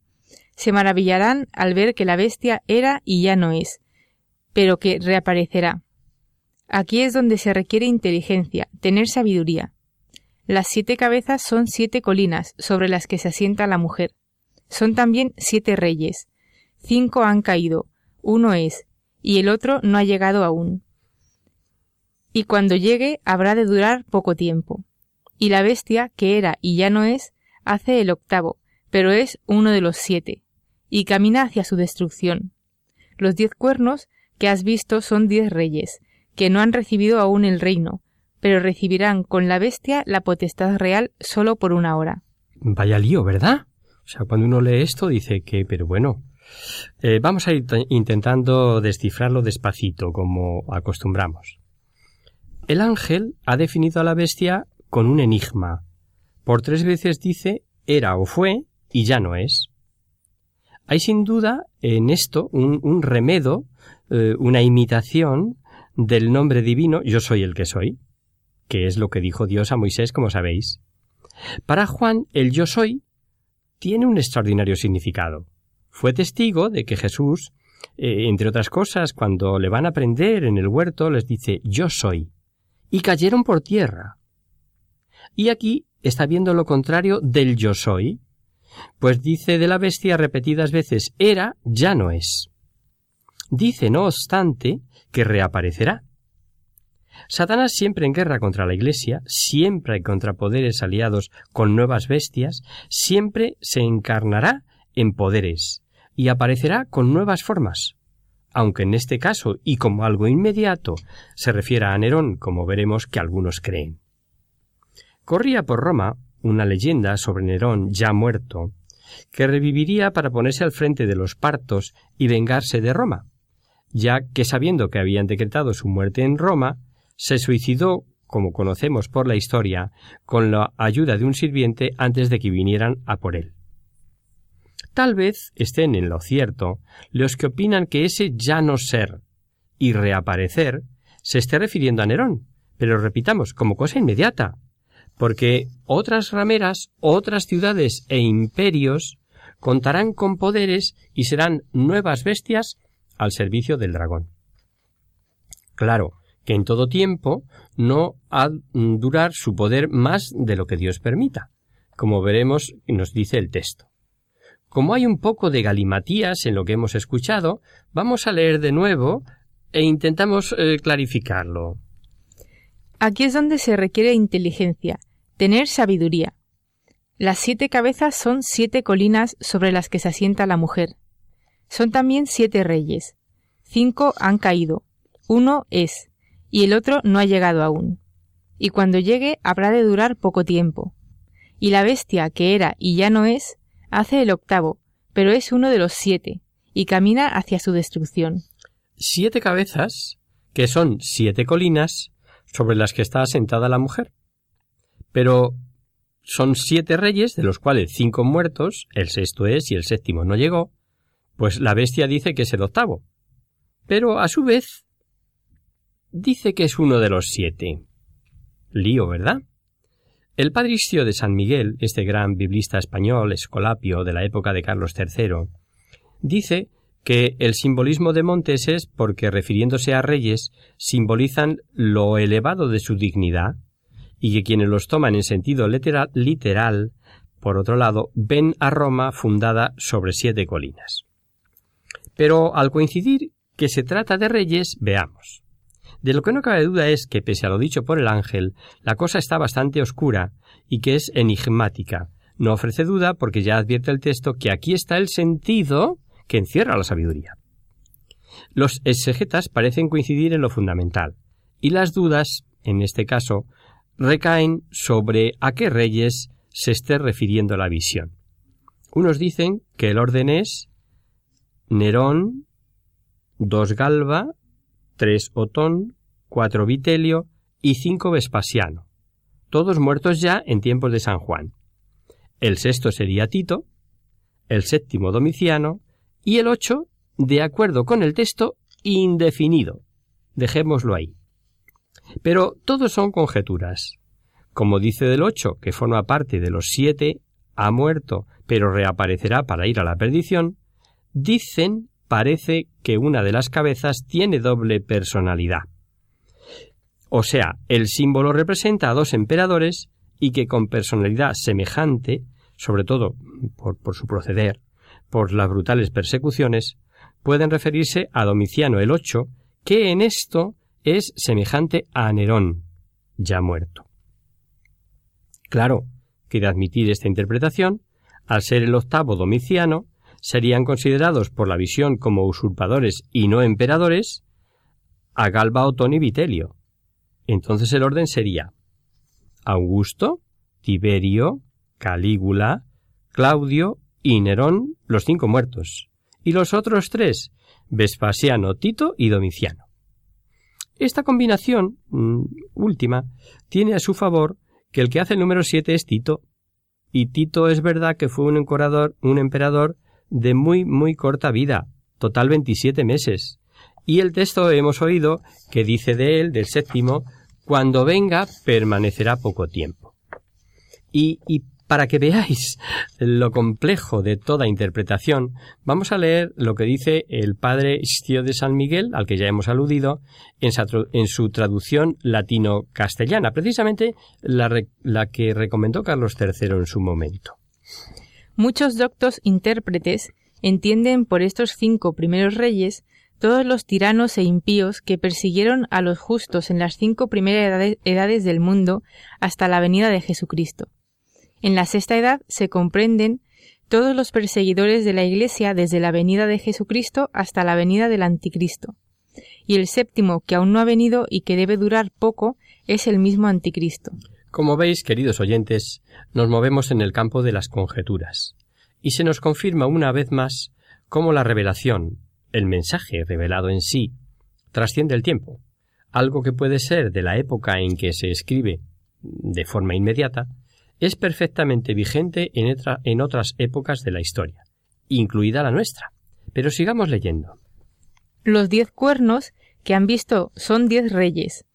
se 0.57 0.73
maravillarán 0.73 1.47
al 1.53 1.75
ver 1.75 1.95
que 1.95 2.05
la 2.05 2.17
bestia 2.17 2.63
era 2.67 3.03
y 3.05 3.23
ya 3.23 3.37
no 3.37 3.53
es, 3.53 3.81
pero 4.53 4.79
que 4.79 4.99
reaparecerá. 5.01 5.83
Aquí 6.69 7.03
es 7.03 7.13
donde 7.13 7.39
se 7.39 7.55
requiere 7.55 7.87
inteligencia, 7.87 8.69
tener 8.81 9.09
sabiduría. 9.09 9.73
Las 10.47 10.69
siete 10.69 10.97
cabezas 10.97 11.43
son 11.43 11.67
siete 11.67 12.03
colinas 12.03 12.55
sobre 12.59 12.89
las 12.89 13.07
que 13.07 13.19
se 13.19 13.29
asienta 13.29 13.67
la 13.67 13.79
mujer. 13.79 14.13
Son 14.69 14.95
también 14.95 15.33
siete 15.37 15.77
reyes. 15.77 16.29
Cinco 16.79 17.23
han 17.23 17.43
caído, 17.43 17.87
uno 18.23 18.55
es, 18.55 18.87
y 19.23 19.39
el 19.39 19.49
otro 19.49 19.81
no 19.83 19.99
ha 19.99 20.05
llegado 20.05 20.45
aún. 20.45 20.83
Y 22.33 22.45
cuando 22.45 22.77
llegue 22.77 23.21
habrá 23.25 23.55
de 23.55 23.65
durar 23.65 24.05
poco 24.05 24.35
tiempo. 24.35 24.85
Y 25.39 25.49
la 25.49 25.63
bestia, 25.63 26.11
que 26.17 26.39
era 26.39 26.59
y 26.61 26.77
ya 26.77 26.91
no 26.91 27.05
es, 27.05 27.33
hace 27.65 28.01
el 28.01 28.11
octavo, 28.11 28.59
pero 28.91 29.13
es 29.13 29.39
uno 29.47 29.71
de 29.71 29.81
los 29.81 29.97
siete, 29.97 30.43
y 30.89 31.05
camina 31.05 31.43
hacia 31.43 31.65
su 31.65 31.77
destrucción. 31.77 32.53
Los 33.19 33.35
diez 33.37 33.53
cuernos 33.55 34.09
que 34.39 34.49
has 34.49 34.63
visto 34.63 35.01
son 35.01 35.29
diez 35.29 35.51
reyes, 35.51 36.01
que 36.37 36.51
no 36.51 36.61
han 36.61 36.73
recibido 36.73 37.19
aún 37.19 37.45
el 37.45 37.61
reino, 37.61 38.01
pero 38.41 38.61
recibirán 38.61 39.23
con 39.23 39.49
la 39.49 39.59
bestia 39.59 40.03
la 40.07 40.21
potestad 40.21 40.77
real 40.77 41.11
solo 41.19 41.57
por 41.57 41.73
una 41.73 41.97
hora. 41.97 42.23
Vaya 42.55 42.99
lío, 42.99 43.25
¿verdad? 43.25 43.67
O 44.05 44.09
sea, 44.09 44.25
cuando 44.25 44.47
uno 44.47 44.61
lee 44.61 44.83
esto 44.83 45.09
dice 45.09 45.41
que, 45.41 45.65
pero 45.65 45.87
bueno, 45.87 46.23
eh, 47.03 47.19
vamos 47.21 47.49
a 47.49 47.53
ir 47.53 47.65
intentando 47.89 48.81
descifrarlo 48.81 49.43
despacito, 49.43 50.13
como 50.13 50.63
acostumbramos. 50.73 51.59
El 52.69 52.81
ángel 52.81 53.35
ha 53.47 53.57
definido 53.57 54.01
a 54.01 54.05
la 54.05 54.15
bestia 54.15 54.67
con 54.91 55.07
un 55.07 55.21
enigma. 55.21 55.83
Por 56.45 56.63
tres 56.63 56.85
veces 56.85 57.19
dice 57.21 57.63
era 57.87 58.17
o 58.17 58.27
fue 58.27 58.63
y 58.93 59.05
ya 59.05 59.21
no 59.21 59.35
es. 59.35 59.69
Hay 60.87 61.01
sin 61.01 61.25
duda 61.25 61.65
en 61.81 62.11
esto 62.11 62.49
un, 62.53 63.03
remedo, 63.03 63.65
eh, 64.11 64.35
una 64.39 64.63
imitación 64.63 65.57
del 65.97 66.31
nombre 66.33 66.63
divino 66.63 67.03
yo 67.03 67.21
soy 67.21 67.43
el 67.43 67.55
que 67.55 67.65
soy, 67.65 67.99
que 68.69 68.87
es 68.87 68.99
lo 68.99 69.09
que 69.09 69.21
dijo 69.21 69.47
Dios 69.47 69.73
a 69.73 69.77
Moisés, 69.77 70.13
como 70.13 70.31
sabéis. 70.31 70.81
Para 71.65 71.87
Juan, 71.87 72.27
el 72.33 72.51
yo 72.51 72.67
soy 72.67 73.03
tiene 73.79 74.07
un 74.07 74.19
extraordinario 74.19 74.77
significado. 74.77 75.47
Fue 75.91 76.13
testigo 76.13 76.71
de 76.71 76.85
que 76.85 76.97
Jesús, 76.97 77.53
eh, 77.97 78.29
entre 78.29 78.49
otras 78.49 78.71
cosas, 78.71 79.13
cuando 79.13 79.59
le 79.59 79.69
van 79.69 79.87
a 79.87 79.93
prender 79.93 80.45
en 80.45 80.59
el 80.59 80.69
huerto, 80.69 81.11
les 81.11 81.27
dice 81.27 81.61
yo 81.65 81.89
soy. 81.89 82.31
Y 82.91 83.01
cayeron 83.01 83.45
por 83.45 83.61
tierra. 83.61 84.19
Y 85.35 85.49
aquí 85.49 85.87
está 86.03 86.27
viendo 86.27 86.55
lo 86.55 86.65
contrario 86.65 87.21
del 87.23 87.57
yo 87.57 87.75
soy, 87.75 88.21
pues 88.99 89.23
dice 89.23 89.59
de 89.59 89.69
la 89.69 89.79
bestia 89.79 90.17
repetidas 90.17 90.71
veces 90.71 91.15
era, 91.19 91.57
ya 91.65 91.95
no 91.95 92.11
es. 92.11 92.51
Dice, 93.51 93.91
no 93.91 94.07
obstante, 94.07 94.81
que 95.13 95.25
reaparecerá. 95.25 96.03
Satanás 97.29 97.73
siempre 97.73 98.07
en 98.07 98.13
guerra 98.13 98.39
contra 98.39 98.67
la 98.67 98.75
Iglesia, 98.75 99.23
siempre 99.27 100.03
contra 100.03 100.35
poderes 100.35 100.83
aliados 100.83 101.31
con 101.53 101.75
nuevas 101.75 102.09
bestias, 102.09 102.63
siempre 102.89 103.57
se 103.61 103.81
encarnará 103.81 104.63
en 104.95 105.13
poderes 105.13 105.83
y 106.15 106.29
aparecerá 106.29 106.87
con 106.87 107.13
nuevas 107.13 107.43
formas. 107.43 107.95
Aunque 108.53 108.85
en 108.85 108.95
este 108.95 109.19
caso, 109.19 109.57
y 109.65 109.77
como 109.77 110.05
algo 110.05 110.29
inmediato, 110.29 110.95
se 111.35 111.53
refiera 111.53 111.93
a 111.93 111.99
Nerón, 111.99 112.37
como 112.37 112.65
veremos 112.65 113.07
que 113.07 113.21
algunos 113.21 113.61
creen. 113.61 114.01
Corría 115.25 115.63
por 115.63 115.81
Roma 115.81 116.17
una 116.43 116.65
leyenda 116.65 117.17
sobre 117.17 117.45
Nerón 117.45 117.91
ya 117.93 118.13
muerto, 118.13 118.73
que 119.31 119.47
reviviría 119.47 120.13
para 120.13 120.31
ponerse 120.31 120.65
al 120.65 120.73
frente 120.73 121.07
de 121.07 121.17
los 121.17 121.35
partos 121.35 121.95
y 122.17 122.29
vengarse 122.29 122.81
de 122.81 122.93
Roma, 122.93 123.27
ya 123.93 124.21
que 124.35 124.45
sabiendo 124.45 124.89
que 124.89 124.99
habían 124.99 125.27
decretado 125.27 125.75
su 125.75 125.89
muerte 125.89 126.23
en 126.23 126.39
Roma, 126.39 126.79
se 127.17 127.39
suicidó, 127.39 128.05
como 128.27 128.53
conocemos 128.53 129.09
por 129.09 129.27
la 129.27 129.37
historia, 129.37 129.93
con 130.25 130.51
la 130.51 130.73
ayuda 130.77 131.17
de 131.17 131.25
un 131.25 131.35
sirviente 131.35 131.93
antes 131.97 132.29
de 132.31 132.39
que 132.39 132.51
vinieran 132.51 132.97
a 133.07 133.17
por 133.17 133.37
él. 133.37 133.53
Tal 134.95 135.15
vez 135.15 135.53
estén 135.55 135.95
en 135.95 136.09
lo 136.09 136.21
cierto 136.21 136.79
los 137.11 137.37
que 137.37 137.47
opinan 137.47 137.87
que 137.87 138.05
ese 138.05 138.33
ya 138.35 138.63
no 138.63 138.79
ser 138.79 139.21
y 139.79 139.93
reaparecer 139.93 140.83
se 141.23 141.39
esté 141.39 141.59
refiriendo 141.59 142.03
a 142.03 142.07
Nerón, 142.07 142.47
pero 142.79 142.99
repitamos, 142.99 143.53
como 143.53 143.77
cosa 143.77 143.99
inmediata, 143.99 144.55
porque 145.19 145.69
otras 145.85 146.31
rameras, 146.31 146.91
otras 147.01 147.45
ciudades 147.45 148.07
e 148.09 148.19
imperios 148.19 149.19
contarán 149.61 150.13
con 150.13 150.37
poderes 150.37 150.95
y 151.13 151.25
serán 151.25 151.63
nuevas 151.73 152.25
bestias 152.25 152.79
al 153.19 153.33
servicio 153.33 153.77
del 153.77 153.93
dragón. 153.93 154.29
Claro, 155.75 156.13
que 156.45 156.55
en 156.55 156.65
todo 156.65 156.89
tiempo 156.89 157.43
no 157.77 158.15
ha 158.31 158.49
durar 158.73 159.33
su 159.35 159.55
poder 159.55 159.89
más 159.89 160.31
de 160.35 160.57
lo 160.57 160.67
que 160.67 160.77
Dios 160.77 161.01
permita, 161.01 161.51
como 161.97 162.23
veremos 162.23 162.73
nos 162.87 163.13
dice 163.13 163.39
el 163.39 163.51
texto. 163.51 163.87
Como 164.69 164.95
hay 164.95 165.07
un 165.07 165.19
poco 165.19 165.51
de 165.51 165.63
galimatías 165.63 166.47
en 166.47 166.55
lo 166.55 166.65
que 166.65 166.75
hemos 166.75 166.95
escuchado, 166.95 167.61
vamos 167.93 168.27
a 168.27 168.33
leer 168.33 168.61
de 168.61 168.73
nuevo 168.73 169.23
e 169.73 169.83
intentamos 169.83 170.55
eh, 170.57 170.77
clarificarlo. 170.83 171.77
Aquí 172.99 173.25
es 173.25 173.35
donde 173.35 173.59
se 173.59 173.77
requiere 173.77 174.15
inteligencia, 174.15 174.99
tener 175.37 175.67
sabiduría. 175.67 176.35
Las 177.19 177.39
siete 177.39 177.69
cabezas 177.69 178.15
son 178.15 178.43
siete 178.43 178.83
colinas 178.83 179.37
sobre 179.41 179.73
las 179.73 179.89
que 179.89 179.99
se 179.99 180.09
asienta 180.09 180.47
la 180.47 180.57
mujer. 180.57 180.91
Son 181.69 181.91
también 181.91 182.27
siete 182.27 182.65
reyes. 182.65 183.17
Cinco 183.63 184.15
han 184.19 184.39
caído. 184.39 184.85
Uno 185.29 185.67
es, 185.71 186.09
y 186.51 186.65
el 186.65 186.73
otro 186.73 187.01
no 187.05 187.19
ha 187.19 187.25
llegado 187.25 187.63
aún. 187.63 188.01
Y 188.59 188.71
cuando 188.71 188.99
llegue 188.99 189.39
habrá 189.43 189.71
de 189.71 189.83
durar 189.83 190.17
poco 190.17 190.45
tiempo. 190.45 190.95
Y 191.59 191.71
la 191.71 191.83
bestia 191.83 192.31
que 192.31 192.55
era 192.55 192.77
y 192.79 192.97
ya 192.97 193.11
no 193.11 193.25
es, 193.25 193.59
hace 193.91 194.23
el 194.23 194.31
octavo, 194.31 194.79
pero 195.13 195.33
es 195.33 195.53
uno 195.53 195.71
de 195.71 195.79
los 195.79 195.93
siete, 195.93 196.41
y 196.73 196.85
camina 196.85 197.29
hacia 197.29 197.59
su 197.59 197.73
destrucción. 197.73 198.43
Siete 198.97 199.41
cabezas, 199.41 200.19
que 200.53 200.69
son 200.69 200.99
siete 201.01 201.45
colinas, 201.45 202.13
sobre 202.45 202.77
las 202.77 202.93
que 202.93 203.03
está 203.03 203.23
asentada 203.23 203.69
la 203.69 203.79
mujer. 203.79 204.13
Pero 205.13 205.55
son 206.23 206.55
siete 206.55 206.97
reyes, 206.97 207.35
de 207.35 207.43
los 207.43 207.59
cuales 207.59 207.93
cinco 207.95 208.25
muertos, 208.25 208.89
el 208.95 209.09
sexto 209.09 209.47
es 209.47 209.71
y 209.71 209.75
el 209.75 209.85
séptimo 209.85 210.25
no 210.25 210.37
llegó, 210.37 210.73
pues 211.37 211.61
la 211.61 211.75
bestia 211.75 212.07
dice 212.07 212.35
que 212.35 212.43
es 212.43 212.53
el 212.53 212.63
octavo. 212.63 213.03
Pero 213.87 214.19
a 214.19 214.29
su 214.29 214.43
vez 214.43 214.87
dice 216.11 216.55
que 216.55 216.65
es 216.65 216.79
uno 216.79 216.99
de 216.99 217.11
los 217.11 217.27
siete. 217.29 217.81
Lío, 218.71 219.07
¿verdad? 219.07 219.43
El 220.37 220.53
padre 220.53 220.73
Istio 220.73 221.05
de 221.05 221.13
San 221.13 221.35
Miguel, 221.35 221.77
este 221.79 222.05
gran 222.05 222.35
biblista 222.35 222.79
español, 222.79 223.33
escolapio 223.33 224.05
de 224.05 224.13
la 224.13 224.25
época 224.25 224.53
de 224.53 224.63
Carlos 224.63 224.95
III, 224.99 225.49
dice 226.21 226.69
que 227.05 227.37
el 227.39 227.55
simbolismo 227.55 228.13
de 228.13 228.23
montes 228.23 228.69
es 228.69 228.87
porque, 228.87 229.31
refiriéndose 229.31 229.95
a 229.95 230.03
reyes, 230.03 230.51
simbolizan 230.77 231.59
lo 231.73 232.19
elevado 232.19 232.69
de 232.69 232.81
su 232.81 232.97
dignidad, 232.97 233.55
y 234.19 234.35
que 234.35 234.43
quienes 234.43 234.69
los 234.69 234.89
toman 234.89 235.15
en 235.15 235.23
sentido 235.23 235.69
literal, 235.69 236.11
literal 236.15 236.93
por 237.41 237.59
otro 237.59 237.77
lado, 237.77 238.11
ven 238.15 238.55
a 238.59 238.71
Roma 238.71 239.13
fundada 239.13 239.73
sobre 239.77 240.13
siete 240.13 240.47
colinas. 240.47 241.05
Pero 242.17 242.57
al 242.57 242.71
coincidir 242.71 243.33
que 243.57 243.69
se 243.69 243.83
trata 243.83 244.19
de 244.19 244.29
reyes, 244.29 244.77
veamos. 244.81 245.43
De 246.03 246.13
lo 246.13 246.23
que 246.23 246.33
no 246.33 246.43
cabe 246.43 246.65
duda 246.65 246.89
es 246.89 247.07
que, 247.07 247.23
pese 247.23 247.47
a 247.47 247.49
lo 247.49 247.59
dicho 247.59 247.83
por 247.83 247.99
el 247.99 248.09
ángel, 248.09 248.55
la 248.83 248.97
cosa 248.97 249.19
está 249.19 249.39
bastante 249.39 249.81
oscura 249.81 250.33
y 250.69 250.81
que 250.81 250.95
es 250.95 251.11
enigmática. 251.15 252.09
No 252.37 252.53
ofrece 252.53 252.85
duda 252.85 253.15
porque 253.15 253.43
ya 253.43 253.57
advierte 253.57 253.91
el 253.91 254.01
texto 254.01 254.35
que 254.35 254.51
aquí 254.51 254.73
está 254.73 254.99
el 254.99 255.09
sentido 255.09 255.99
que 256.27 256.39
encierra 256.39 256.77
la 256.77 256.85
sabiduría. 256.85 257.35
Los 258.53 258.81
exegetas 258.85 259.49
parecen 259.49 259.89
coincidir 259.89 260.35
en 260.35 260.43
lo 260.43 260.51
fundamental, 260.51 261.15
y 261.61 261.71
las 261.71 261.93
dudas, 261.93 262.43
en 262.63 262.83
este 262.83 263.07
caso, 263.07 263.47
recaen 263.97 264.63
sobre 264.71 265.33
a 265.41 265.53
qué 265.53 265.71
reyes 265.71 266.29
se 266.49 266.73
esté 266.73 266.99
refiriendo 266.99 267.57
la 267.57 267.69
visión. 267.69 268.13
Unos 268.93 269.19
dicen 269.19 269.63
que 269.77 269.91
el 269.91 269.99
orden 269.99 270.29
es 270.29 270.69
Nerón, 271.69 272.47
dos 273.39 273.73
Galba, 273.73 274.29
tres 274.97 275.31
Otón, 275.35 275.97
cuatro 276.29 276.65
Vitelio 276.65 277.27
y 277.61 277.75
cinco 277.75 278.13
Vespasiano, 278.13 278.87
todos 279.51 279.81
muertos 279.81 280.21
ya 280.21 280.41
en 280.47 280.61
tiempos 280.61 280.93
de 280.93 281.01
San 281.01 281.19
Juan. 281.19 281.53
El 282.41 282.59
sexto 282.59 282.93
sería 282.93 283.27
Tito, 283.27 283.65
el 284.49 284.63
séptimo 284.63 285.11
Domiciano 285.11 285.81
y 286.23 286.39
el 286.39 286.47
ocho, 286.47 286.85
de 287.19 287.43
acuerdo 287.43 287.85
con 287.85 288.03
el 288.03 288.15
texto, 288.15 288.55
indefinido. 288.83 289.81
Dejémoslo 290.35 290.95
ahí. 290.95 291.15
Pero 292.23 292.55
todos 292.65 292.93
son 292.93 293.11
conjeturas. 293.11 293.95
Como 294.53 294.79
dice 294.79 295.07
del 295.07 295.23
ocho, 295.23 295.55
que 295.61 295.73
forma 295.73 296.05
parte 296.05 296.39
de 296.39 296.51
los 296.51 296.67
siete, 296.69 297.21
ha 297.57 297.71
muerto, 297.71 298.27
pero 298.47 298.73
reaparecerá 298.73 299.43
para 299.43 299.67
ir 299.67 299.81
a 299.81 299.85
la 299.85 299.97
perdición, 299.97 300.57
dicen 301.17 301.89
parece 302.09 302.69
que 302.83 302.99
una 302.99 303.23
de 303.23 303.33
las 303.33 303.49
cabezas 303.49 304.05
tiene 304.07 304.39
doble 304.39 304.81
personalidad. 304.81 305.63
O 307.09 307.23
sea, 307.23 307.55
el 307.69 307.89
símbolo 307.89 308.35
representa 308.35 308.91
a 308.91 308.95
dos 308.95 309.15
emperadores 309.15 309.89
y 310.21 310.33
que 310.33 310.47
con 310.47 310.69
personalidad 310.69 311.33
semejante, 311.33 312.23
sobre 312.57 312.85
todo 312.85 313.15
por, 313.57 313.95
su 313.95 314.07
proceder, 314.07 314.61
por 315.09 315.33
las 315.33 315.49
brutales 315.49 315.91
persecuciones, 315.91 316.77
pueden 317.23 317.51
referirse 317.51 318.09
a 318.13 318.25
Domiciano 318.25 318.79
el 318.79 318.91
ocho, 318.91 319.25
que 319.65 319.91
en 319.91 320.03
esto 320.03 320.55
es 320.85 321.13
semejante 321.17 321.85
a 321.95 322.13
Nerón, 322.13 322.63
ya 323.17 323.41
muerto. 323.41 323.85
Claro 325.49 325.85
que 326.29 326.41
de 326.41 326.47
admitir 326.47 326.91
esta 326.91 327.09
interpretación, 327.09 327.81
al 328.27 328.43
ser 328.43 328.63
el 328.63 328.75
octavo 328.75 329.17
domiciano, 329.17 329.87
serían 330.21 330.65
considerados 330.65 331.31
por 331.31 331.49
la 331.49 331.57
visión 331.57 331.97
como 331.97 332.27
usurpadores 332.27 333.03
y 333.13 333.29
no 333.29 333.43
emperadores 333.43 334.25
a 335.15 335.31
Galba, 335.31 335.67
Otón 335.67 335.95
y 335.95 335.99
Vitelio. 335.99 336.57
Entonces 337.27 337.73
el 337.73 337.83
orden 337.83 338.07
sería 338.07 338.53
Augusto, 339.45 340.21
Tiberio, 340.61 341.41
Calígula, 341.79 342.65
Claudio 343.11 343.79
y 344.03 344.21
Nerón, 344.21 344.77
los 344.87 345.05
cinco 345.05 345.29
muertos, 345.29 345.89
y 346.23 346.33
los 346.33 346.55
otros 346.55 346.91
tres, 346.91 347.33
Vespasiano, 347.69 348.55
Tito 348.55 348.95
y 348.97 349.09
Domiciano. 349.09 349.65
Esta 350.79 351.03
combinación 351.03 351.79
mm, 351.89 352.25
última 352.55 353.05
tiene 353.49 353.75
a 353.75 353.79
su 353.79 353.95
favor 353.95 354.37
que 354.71 354.83
el 354.83 354.91
que 354.91 355.01
hace 355.01 355.15
el 355.15 355.21
número 355.21 355.43
7 355.43 355.73
es 355.73 355.87
Tito. 355.87 356.21
Y 356.93 357.07
Tito 357.07 357.49
es 357.49 357.63
verdad 357.63 357.97
que 357.97 358.09
fue 358.09 358.27
un 358.27 358.45
un 359.01 359.19
emperador 359.19 359.77
de 360.11 360.35
muy, 360.35 360.65
muy 360.65 360.95
corta 360.95 361.31
vida, 361.31 361.65
total 361.99 362.29
27 362.29 362.85
meses. 362.85 363.39
Y 363.85 364.01
el 364.01 364.13
texto 364.13 364.51
hemos 364.51 364.83
oído 364.83 365.21
que 365.51 365.65
dice 365.65 365.95
de 365.95 366.21
él, 366.21 366.33
del 366.33 366.47
séptimo, 366.47 367.05
cuando 367.45 367.85
venga 367.85 368.27
permanecerá 368.45 369.17
poco 369.17 369.47
tiempo. 369.47 369.95
Y, 370.91 371.21
y 371.29 371.43
para 371.67 371.87
que 371.87 371.99
veáis 371.99 372.59
lo 372.99 373.31
complejo 373.31 374.03
de 374.03 374.17
toda 374.17 374.47
interpretación, 374.47 375.35
vamos 375.65 375.93
a 375.93 375.99
leer 375.99 376.33
lo 376.37 376.55
que 376.55 376.65
dice 376.65 377.05
el 377.09 377.35
padre 377.37 377.79
Istio 377.81 378.23
de 378.23 378.35
San 378.35 378.55
Miguel, 378.55 378.91
al 378.95 379.07
que 379.07 379.17
ya 379.17 379.27
hemos 379.27 379.49
aludido, 379.49 380.01
en 380.41 381.07
su 381.07 381.31
traducción 381.31 381.97
latino-castellana, 382.03 383.33
precisamente 383.33 383.95
la, 384.23 384.49
la 384.83 385.07
que 385.07 385.35
recomendó 385.35 385.83
Carlos 385.83 386.17
III 386.19 386.49
en 386.51 386.67
su 386.67 386.81
momento. 386.81 387.35
Muchos 388.37 388.77
doctos 388.77 389.19
intérpretes 389.23 390.13
entienden 390.43 391.07
por 391.07 391.23
estos 391.23 391.53
cinco 391.57 391.95
primeros 391.95 392.35
reyes 392.35 392.85
todos 393.19 393.47
los 393.47 393.65
tiranos 393.65 394.19
e 394.19 394.25
impíos 394.25 394.83
que 394.83 394.99
persiguieron 394.99 395.67
a 395.71 395.81
los 395.81 395.99
justos 395.99 396.51
en 396.51 396.59
las 396.59 396.77
cinco 396.77 397.09
primeras 397.09 397.77
edades 397.85 398.25
del 398.25 398.41
mundo 398.41 398.83
hasta 399.21 399.49
la 399.49 399.61
venida 399.61 399.89
de 399.89 400.03
Jesucristo. 400.03 400.69
En 401.41 401.55
la 401.55 401.65
sexta 401.65 401.97
edad 401.97 402.21
se 402.29 402.51
comprenden 402.51 403.23
todos 403.69 403.97
los 403.97 404.13
perseguidores 404.13 404.85
de 404.85 404.93
la 404.93 405.05
Iglesia 405.05 405.55
desde 405.55 405.81
la 405.81 405.91
venida 405.91 406.27
de 406.27 406.39
Jesucristo 406.39 407.09
hasta 407.15 407.43
la 407.43 407.55
venida 407.55 407.89
del 407.89 408.03
Anticristo. 408.03 408.75
Y 409.47 409.57
el 409.57 409.67
séptimo, 409.67 410.21
que 410.21 410.35
aún 410.35 410.53
no 410.53 410.61
ha 410.61 410.65
venido 410.65 411.07
y 411.09 411.23
que 411.23 411.37
debe 411.37 411.57
durar 411.57 411.91
poco, 411.91 412.37
es 412.67 412.87
el 412.87 412.99
mismo 412.99 413.29
Anticristo. 413.29 413.93
Como 414.37 414.59
veis, 414.59 414.83
queridos 414.83 415.19
oyentes, 415.19 415.81
nos 416.13 416.29
movemos 416.29 416.71
en 416.71 416.83
el 416.83 416.93
campo 416.93 417.23
de 417.23 417.33
las 417.33 417.49
conjeturas, 417.49 418.37
y 418.83 418.91
se 418.91 419.03
nos 419.03 419.19
confirma 419.19 419.67
una 419.67 419.93
vez 419.93 420.13
más 420.13 420.53
cómo 420.91 421.15
la 421.15 421.25
revelación, 421.25 422.01
el 422.33 422.45
mensaje 422.45 423.03
revelado 423.09 423.49
en 423.49 423.63
sí, 423.63 423.93
trasciende 424.53 424.95
el 424.95 425.03
tiempo, 425.03 425.41
algo 425.91 426.21
que 426.21 426.35
puede 426.35 426.59
ser 426.59 426.93
de 426.93 427.01
la 427.01 427.17
época 427.17 427.61
en 427.61 427.79
que 427.79 427.95
se 427.95 428.11
escribe 428.11 428.61
de 429.01 429.47
forma 429.47 429.75
inmediata, 429.75 430.27
es 430.81 430.97
perfectamente 430.97 431.73
vigente 431.73 432.31
en, 432.35 433.01
otras 433.01 433.33
épocas 433.39 433.81
de 433.85 433.91
la 433.91 434.01
historia, 434.03 434.43
incluida 434.87 435.43
la 435.45 435.51
nuestra. 435.51 435.93
Pero 436.35 436.51
sigamos 436.51 436.91
leyendo. 436.91 437.39
Los 438.23 438.51
diez 438.51 438.71
cuernos 438.71 439.33
que 439.65 439.73
han 439.73 439.87
visto 439.87 440.31
son 440.37 440.69
diez 440.69 440.93
reyes, 440.93 441.47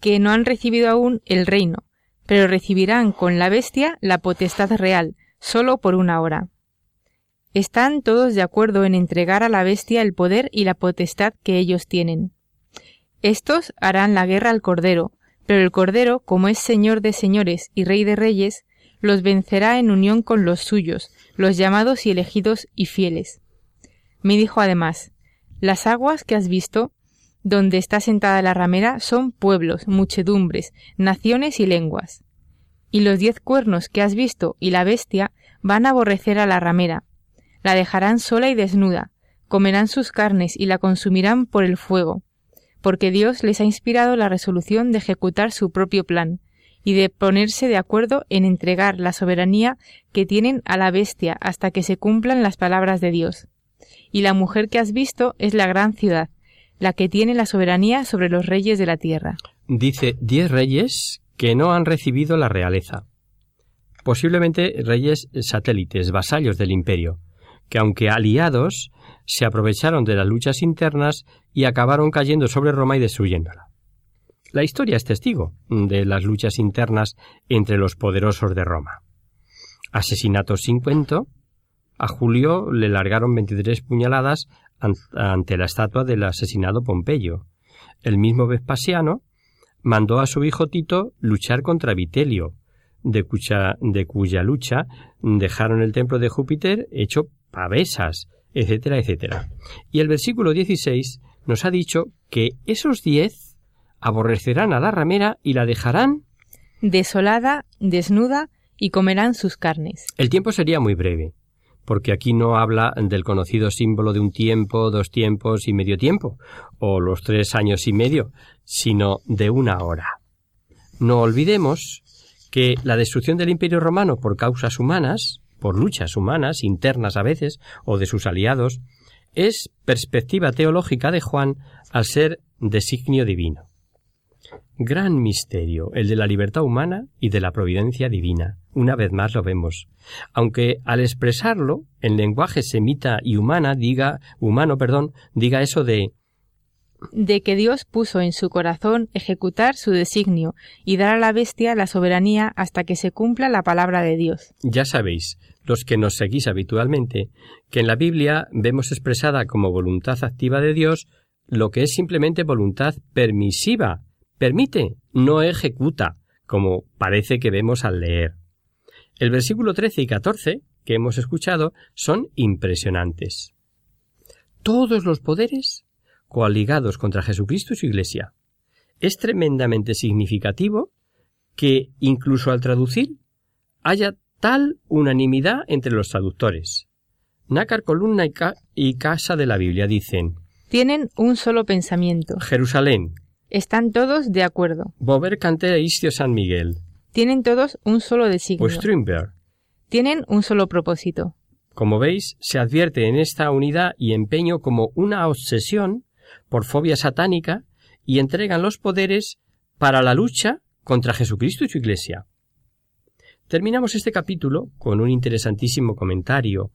que 0.00 0.18
no 0.18 0.30
han 0.30 0.44
recibido 0.44 0.88
aún 0.90 1.22
el 1.26 1.46
reino, 1.46 1.84
pero 2.26 2.46
recibirán 2.46 3.12
con 3.12 3.38
la 3.38 3.48
bestia 3.48 3.98
la 4.00 4.18
potestad 4.18 4.70
real, 4.72 5.16
solo 5.38 5.78
por 5.78 5.94
una 5.94 6.20
hora. 6.20 6.48
Están 7.52 8.02
todos 8.02 8.34
de 8.34 8.42
acuerdo 8.42 8.84
en 8.84 8.94
entregar 8.94 9.42
a 9.42 9.48
la 9.48 9.64
bestia 9.64 10.02
el 10.02 10.14
poder 10.14 10.48
y 10.52 10.64
la 10.64 10.74
potestad 10.74 11.34
que 11.42 11.58
ellos 11.58 11.86
tienen. 11.86 12.32
Estos 13.22 13.74
harán 13.80 14.14
la 14.14 14.26
guerra 14.26 14.50
al 14.50 14.62
Cordero, 14.62 15.12
pero 15.46 15.62
el 15.62 15.72
Cordero, 15.72 16.20
como 16.20 16.48
es 16.48 16.58
Señor 16.58 17.00
de 17.00 17.12
señores 17.12 17.70
y 17.74 17.84
Rey 17.84 18.04
de 18.04 18.14
reyes, 18.14 18.64
los 19.00 19.22
vencerá 19.22 19.78
en 19.78 19.90
unión 19.90 20.22
con 20.22 20.44
los 20.44 20.60
suyos, 20.60 21.10
los 21.34 21.56
llamados 21.56 22.06
y 22.06 22.12
elegidos 22.12 22.68
y 22.74 22.86
fieles. 22.86 23.40
Me 24.22 24.36
dijo 24.36 24.60
además, 24.60 25.12
las 25.60 25.86
aguas 25.86 26.22
que 26.24 26.36
has 26.36 26.48
visto, 26.48 26.92
donde 27.42 27.78
está 27.78 28.00
sentada 28.00 28.42
la 28.42 28.54
ramera, 28.54 29.00
son 29.00 29.32
pueblos, 29.32 29.88
muchedumbres, 29.88 30.72
naciones 30.96 31.60
y 31.60 31.66
lenguas. 31.66 32.24
Y 32.90 33.00
los 33.00 33.18
diez 33.18 33.40
cuernos 33.40 33.88
que 33.88 34.02
has 34.02 34.14
visto 34.14 34.56
y 34.58 34.70
la 34.70 34.84
bestia 34.84 35.32
van 35.62 35.86
a 35.86 35.90
aborrecer 35.90 36.38
a 36.38 36.46
la 36.46 36.60
ramera, 36.60 37.04
la 37.62 37.74
dejarán 37.74 38.18
sola 38.18 38.48
y 38.48 38.54
desnuda, 38.54 39.10
comerán 39.48 39.88
sus 39.88 40.12
carnes 40.12 40.56
y 40.56 40.66
la 40.66 40.78
consumirán 40.78 41.46
por 41.46 41.64
el 41.64 41.76
fuego, 41.76 42.22
porque 42.80 43.10
Dios 43.10 43.42
les 43.42 43.60
ha 43.60 43.64
inspirado 43.64 44.16
la 44.16 44.28
resolución 44.28 44.92
de 44.92 44.98
ejecutar 44.98 45.52
su 45.52 45.70
propio 45.70 46.04
plan 46.04 46.40
y 46.82 46.94
de 46.94 47.10
ponerse 47.10 47.68
de 47.68 47.76
acuerdo 47.76 48.24
en 48.30 48.44
entregar 48.44 48.98
la 48.98 49.12
soberanía 49.12 49.76
que 50.12 50.24
tienen 50.24 50.62
a 50.64 50.76
la 50.76 50.90
bestia 50.90 51.36
hasta 51.40 51.70
que 51.70 51.82
se 51.82 51.96
cumplan 51.96 52.42
las 52.42 52.56
palabras 52.56 53.00
de 53.00 53.10
Dios. 53.10 53.48
Y 54.10 54.22
la 54.22 54.34
mujer 54.34 54.68
que 54.68 54.78
has 54.78 54.92
visto 54.92 55.34
es 55.38 55.52
la 55.52 55.66
gran 55.66 55.92
ciudad, 55.92 56.30
la 56.80 56.94
que 56.94 57.08
tiene 57.08 57.34
la 57.34 57.46
soberanía 57.46 58.04
sobre 58.04 58.28
los 58.28 58.46
reyes 58.46 58.78
de 58.78 58.86
la 58.86 58.96
tierra. 58.96 59.36
Dice 59.68 60.16
diez 60.20 60.50
reyes 60.50 61.22
que 61.36 61.54
no 61.54 61.72
han 61.72 61.84
recibido 61.84 62.36
la 62.36 62.48
realeza. 62.48 63.04
Posiblemente 64.02 64.74
reyes 64.84 65.28
satélites, 65.42 66.10
vasallos 66.10 66.56
del 66.56 66.72
imperio, 66.72 67.18
que 67.68 67.78
aunque 67.78 68.08
aliados, 68.08 68.90
se 69.26 69.44
aprovecharon 69.44 70.04
de 70.04 70.16
las 70.16 70.26
luchas 70.26 70.62
internas 70.62 71.24
y 71.52 71.64
acabaron 71.64 72.10
cayendo 72.10 72.48
sobre 72.48 72.72
Roma 72.72 72.96
y 72.96 73.00
destruyéndola. 73.00 73.66
La 74.52 74.64
historia 74.64 74.96
es 74.96 75.04
testigo 75.04 75.52
de 75.68 76.04
las 76.04 76.24
luchas 76.24 76.58
internas 76.58 77.14
entre 77.48 77.76
los 77.76 77.94
poderosos 77.94 78.54
de 78.54 78.64
Roma. 78.64 79.02
Asesinatos 79.92 80.62
sin 80.62 80.80
cuento, 80.80 81.28
a 81.98 82.08
Julio 82.08 82.72
le 82.72 82.88
largaron 82.88 83.34
23 83.34 83.82
puñaladas 83.82 84.48
ante 84.80 85.56
la 85.56 85.66
estatua 85.66 86.04
del 86.04 86.24
asesinado 86.24 86.82
Pompeyo. 86.82 87.46
El 88.02 88.18
mismo 88.18 88.46
Vespasiano 88.46 89.22
mandó 89.82 90.20
a 90.20 90.26
su 90.26 90.44
hijo 90.44 90.66
Tito 90.66 91.12
luchar 91.20 91.62
contra 91.62 91.94
Vitelio, 91.94 92.54
de 93.02 93.24
cuya, 93.24 93.76
de 93.80 94.06
cuya 94.06 94.42
lucha 94.42 94.86
dejaron 95.22 95.82
el 95.82 95.92
templo 95.92 96.18
de 96.18 96.28
Júpiter 96.28 96.86
hecho 96.92 97.24
pavesas, 97.50 98.28
etcétera, 98.52 98.98
etcétera. 98.98 99.48
Y 99.90 100.00
el 100.00 100.08
versículo 100.08 100.52
16 100.52 101.20
nos 101.46 101.64
ha 101.64 101.70
dicho 101.70 102.04
que 102.28 102.50
esos 102.66 103.02
diez 103.02 103.56
aborrecerán 104.00 104.72
a 104.72 104.80
la 104.80 104.90
ramera 104.90 105.38
y 105.42 105.54
la 105.54 105.66
dejarán 105.66 106.24
desolada, 106.80 107.66
desnuda, 107.78 108.48
y 108.80 108.90
comerán 108.90 109.34
sus 109.34 109.56
carnes. 109.58 110.06
El 110.16 110.30
tiempo 110.30 110.52
sería 110.52 110.80
muy 110.80 110.94
breve, 110.94 111.34
porque 111.84 112.12
aquí 112.12 112.32
no 112.32 112.56
habla 112.56 112.92
del 112.96 113.24
conocido 113.24 113.70
símbolo 113.70 114.12
de 114.12 114.20
un 114.20 114.30
tiempo, 114.30 114.90
dos 114.90 115.10
tiempos 115.10 115.68
y 115.68 115.72
medio 115.72 115.96
tiempo, 115.96 116.38
o 116.78 117.00
los 117.00 117.22
tres 117.22 117.54
años 117.54 117.86
y 117.86 117.92
medio, 117.92 118.32
sino 118.64 119.18
de 119.24 119.50
una 119.50 119.78
hora. 119.78 120.06
No 120.98 121.20
olvidemos 121.20 122.02
que 122.50 122.74
la 122.84 122.96
destrucción 122.96 123.38
del 123.38 123.48
Imperio 123.48 123.80
romano 123.80 124.16
por 124.16 124.36
causas 124.36 124.78
humanas, 124.78 125.40
por 125.58 125.78
luchas 125.78 126.16
humanas, 126.16 126.62
internas 126.62 127.16
a 127.16 127.22
veces, 127.22 127.58
o 127.84 127.98
de 127.98 128.06
sus 128.06 128.26
aliados, 128.26 128.80
es 129.34 129.70
perspectiva 129.84 130.52
teológica 130.52 131.10
de 131.10 131.20
Juan 131.20 131.56
al 131.90 132.04
ser 132.04 132.40
designio 132.58 133.24
divino. 133.24 133.69
Gran 134.82 135.20
misterio, 135.20 135.90
el 135.92 136.08
de 136.08 136.16
la 136.16 136.26
libertad 136.26 136.62
humana 136.62 137.04
y 137.20 137.28
de 137.28 137.42
la 137.42 137.50
providencia 137.50 138.08
divina. 138.08 138.56
Una 138.72 138.96
vez 138.96 139.12
más 139.12 139.34
lo 139.34 139.42
vemos. 139.42 139.88
Aunque 140.32 140.78
al 140.86 141.00
expresarlo 141.00 141.82
en 142.00 142.16
lenguaje 142.16 142.62
semita 142.62 143.18
y 143.22 143.36
humana 143.36 143.74
diga, 143.74 144.20
humano, 144.38 144.78
perdón, 144.78 145.12
diga 145.34 145.60
eso 145.60 145.84
de 145.84 146.12
de 147.12 147.42
que 147.42 147.56
Dios 147.56 147.84
puso 147.84 148.22
en 148.22 148.32
su 148.32 148.48
corazón 148.48 149.10
ejecutar 149.12 149.74
su 149.74 149.90
designio 149.90 150.54
y 150.82 150.96
dar 150.96 151.16
a 151.16 151.18
la 151.18 151.32
bestia 151.32 151.74
la 151.74 151.86
soberanía 151.86 152.50
hasta 152.56 152.84
que 152.84 152.96
se 152.96 153.10
cumpla 153.10 153.50
la 153.50 153.62
palabra 153.62 154.02
de 154.02 154.16
Dios. 154.16 154.54
Ya 154.62 154.86
sabéis, 154.86 155.36
los 155.62 155.84
que 155.84 155.98
nos 155.98 156.14
seguís 156.14 156.46
habitualmente, 156.46 157.28
que 157.68 157.80
en 157.80 157.86
la 157.86 157.96
Biblia 157.96 158.48
vemos 158.50 158.92
expresada 158.92 159.44
como 159.44 159.72
voluntad 159.72 160.24
activa 160.24 160.62
de 160.62 160.72
Dios 160.72 161.06
lo 161.48 161.68
que 161.68 161.82
es 161.82 161.92
simplemente 161.92 162.44
voluntad 162.44 162.94
permisiva, 163.12 164.00
permite, 164.40 164.96
no 165.12 165.42
ejecuta, 165.42 166.16
como 166.46 166.84
parece 166.96 167.38
que 167.38 167.50
vemos 167.50 167.84
al 167.84 168.00
leer. 168.00 168.36
El 169.18 169.30
versículo 169.30 169.74
13 169.74 170.00
y 170.00 170.06
14 170.06 170.62
que 170.82 170.94
hemos 170.94 171.18
escuchado 171.18 171.74
son 171.92 172.28
impresionantes. 172.36 173.52
Todos 174.62 175.04
los 175.04 175.20
poderes 175.20 175.84
coaligados 176.26 176.96
contra 176.96 177.20
Jesucristo 177.20 177.74
y 177.74 177.76
su 177.76 177.84
Iglesia. 177.84 178.32
Es 178.98 179.18
tremendamente 179.18 179.92
significativo 179.92 180.90
que, 181.54 181.90
incluso 181.98 182.50
al 182.50 182.62
traducir, 182.62 183.18
haya 183.82 184.14
tal 184.40 184.78
unanimidad 184.88 185.64
entre 185.66 185.92
los 185.92 186.08
traductores. 186.08 186.86
Nácar, 187.46 187.82
columna 187.82 188.24
y, 188.74 188.94
casa 188.94 189.36
de 189.36 189.44
la 189.44 189.58
Biblia 189.58 189.86
dicen 189.86 190.36
Tienen 190.70 191.10
un 191.14 191.36
solo 191.36 191.66
pensamiento. 191.66 192.40
Jerusalén. 192.40 193.12
Están 193.50 193.90
todos 193.90 194.30
de 194.30 194.44
acuerdo. 194.44 194.94
Bober 195.00 195.36
Cante 195.38 195.74
e 195.74 195.80
Istio 195.80 196.12
San 196.12 196.32
Miguel. 196.32 196.76
Tienen 197.10 197.42
todos 197.42 197.78
un 197.84 198.00
solo 198.00 198.28
designio. 198.28 198.68
Tienen 199.88 200.24
un 200.28 200.44
solo 200.44 200.68
propósito. 200.68 201.34
Como 201.74 201.98
veis, 201.98 202.36
se 202.38 202.60
advierte 202.60 203.08
en 203.08 203.16
esta 203.16 203.50
unidad 203.50 203.92
y 203.98 204.12
empeño 204.12 204.60
como 204.60 204.90
una 204.94 205.26
obsesión 205.26 206.04
por 206.48 206.64
fobia 206.64 206.94
satánica 206.94 207.64
y 208.04 208.20
entregan 208.20 208.62
los 208.62 208.78
poderes 208.78 209.38
para 209.78 210.00
la 210.00 210.14
lucha 210.14 210.62
contra 210.84 211.12
Jesucristo 211.12 211.64
y 211.64 211.68
su 211.68 211.78
Iglesia. 211.78 212.26
Terminamos 213.48 213.96
este 213.96 214.12
capítulo 214.12 214.68
con 214.78 215.00
un 215.00 215.10
interesantísimo 215.10 215.96
comentario 215.96 216.70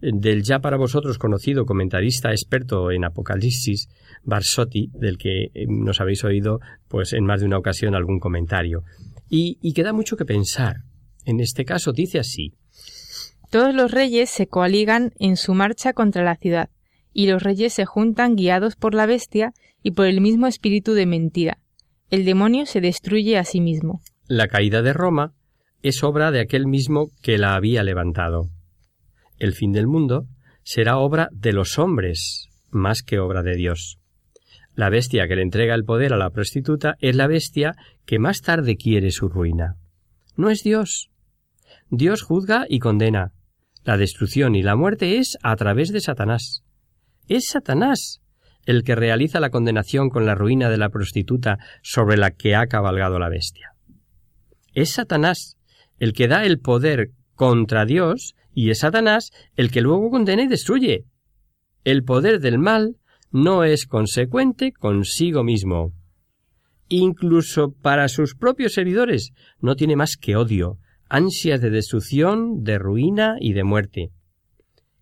del 0.00 0.42
ya 0.42 0.60
para 0.60 0.76
vosotros 0.76 1.18
conocido 1.18 1.64
comentarista 1.64 2.30
experto 2.30 2.90
en 2.90 3.04
Apocalipsis, 3.04 3.88
Barsotti, 4.22 4.90
del 4.94 5.18
que 5.18 5.44
eh, 5.44 5.66
nos 5.68 6.00
habéis 6.00 6.24
oído 6.24 6.60
pues 6.88 7.12
en 7.12 7.24
más 7.24 7.40
de 7.40 7.46
una 7.46 7.58
ocasión 7.58 7.94
algún 7.94 8.18
comentario. 8.18 8.82
Y, 9.28 9.58
y 9.60 9.72
que 9.72 9.82
da 9.82 9.92
mucho 9.92 10.16
que 10.16 10.24
pensar. 10.24 10.76
En 11.24 11.40
este 11.40 11.64
caso 11.64 11.92
dice 11.92 12.18
así. 12.18 12.54
Todos 13.50 13.74
los 13.74 13.90
reyes 13.90 14.30
se 14.30 14.46
coaligan 14.46 15.12
en 15.18 15.36
su 15.36 15.54
marcha 15.54 15.92
contra 15.92 16.24
la 16.24 16.36
ciudad 16.36 16.70
y 17.12 17.28
los 17.28 17.42
reyes 17.42 17.72
se 17.72 17.86
juntan 17.86 18.36
guiados 18.36 18.76
por 18.76 18.94
la 18.94 19.06
bestia 19.06 19.52
y 19.82 19.92
por 19.92 20.06
el 20.06 20.20
mismo 20.20 20.46
espíritu 20.46 20.92
de 20.92 21.06
mentira. 21.06 21.58
El 22.10 22.24
demonio 22.24 22.66
se 22.66 22.80
destruye 22.80 23.38
a 23.38 23.44
sí 23.44 23.60
mismo. 23.60 24.00
La 24.28 24.48
caída 24.48 24.82
de 24.82 24.92
Roma 24.92 25.32
es 25.82 26.02
obra 26.04 26.30
de 26.30 26.40
aquel 26.40 26.66
mismo 26.66 27.10
que 27.22 27.38
la 27.38 27.54
había 27.54 27.82
levantado. 27.82 28.50
El 29.38 29.52
fin 29.52 29.72
del 29.72 29.86
mundo 29.86 30.26
será 30.62 30.98
obra 30.98 31.28
de 31.32 31.52
los 31.52 31.78
hombres 31.78 32.48
más 32.70 33.02
que 33.02 33.18
obra 33.18 33.42
de 33.42 33.56
Dios. 33.56 33.98
La 34.74 34.90
bestia 34.90 35.26
que 35.28 35.36
le 35.36 35.42
entrega 35.42 35.74
el 35.74 35.84
poder 35.84 36.12
a 36.12 36.18
la 36.18 36.30
prostituta 36.30 36.96
es 37.00 37.16
la 37.16 37.26
bestia 37.26 37.74
que 38.04 38.18
más 38.18 38.42
tarde 38.42 38.76
quiere 38.76 39.10
su 39.10 39.28
ruina. 39.28 39.76
No 40.36 40.50
es 40.50 40.62
Dios. 40.62 41.10
Dios 41.88 42.22
juzga 42.22 42.66
y 42.68 42.78
condena. 42.78 43.32
La 43.84 43.96
destrucción 43.96 44.54
y 44.54 44.62
la 44.62 44.76
muerte 44.76 45.18
es 45.18 45.38
a 45.42 45.56
través 45.56 45.92
de 45.92 46.00
Satanás. 46.00 46.62
Es 47.28 47.46
Satanás 47.48 48.20
el 48.66 48.82
que 48.82 48.96
realiza 48.96 49.40
la 49.40 49.50
condenación 49.50 50.10
con 50.10 50.26
la 50.26 50.34
ruina 50.34 50.68
de 50.68 50.76
la 50.76 50.90
prostituta 50.90 51.58
sobre 51.82 52.16
la 52.16 52.32
que 52.32 52.56
ha 52.56 52.66
cabalgado 52.66 53.18
la 53.18 53.28
bestia. 53.28 53.72
Es 54.74 54.90
Satanás 54.90 55.56
el 55.98 56.12
que 56.12 56.28
da 56.28 56.44
el 56.44 56.58
poder 56.58 57.12
contra 57.34 57.86
Dios 57.86 58.34
y 58.56 58.70
es 58.70 58.78
Satanás 58.78 59.32
el 59.54 59.70
que 59.70 59.82
luego 59.82 60.10
condena 60.10 60.42
y 60.42 60.48
destruye. 60.48 61.04
El 61.84 62.04
poder 62.04 62.40
del 62.40 62.58
mal 62.58 62.96
no 63.30 63.64
es 63.64 63.86
consecuente 63.86 64.72
consigo 64.72 65.44
mismo. 65.44 65.92
Incluso 66.88 67.72
para 67.72 68.08
sus 68.08 68.34
propios 68.34 68.72
servidores 68.72 69.34
no 69.60 69.76
tiene 69.76 69.94
más 69.94 70.16
que 70.16 70.36
odio, 70.36 70.78
ansias 71.10 71.60
de 71.60 71.68
destrucción, 71.68 72.64
de 72.64 72.78
ruina 72.78 73.36
y 73.38 73.52
de 73.52 73.62
muerte. 73.62 74.10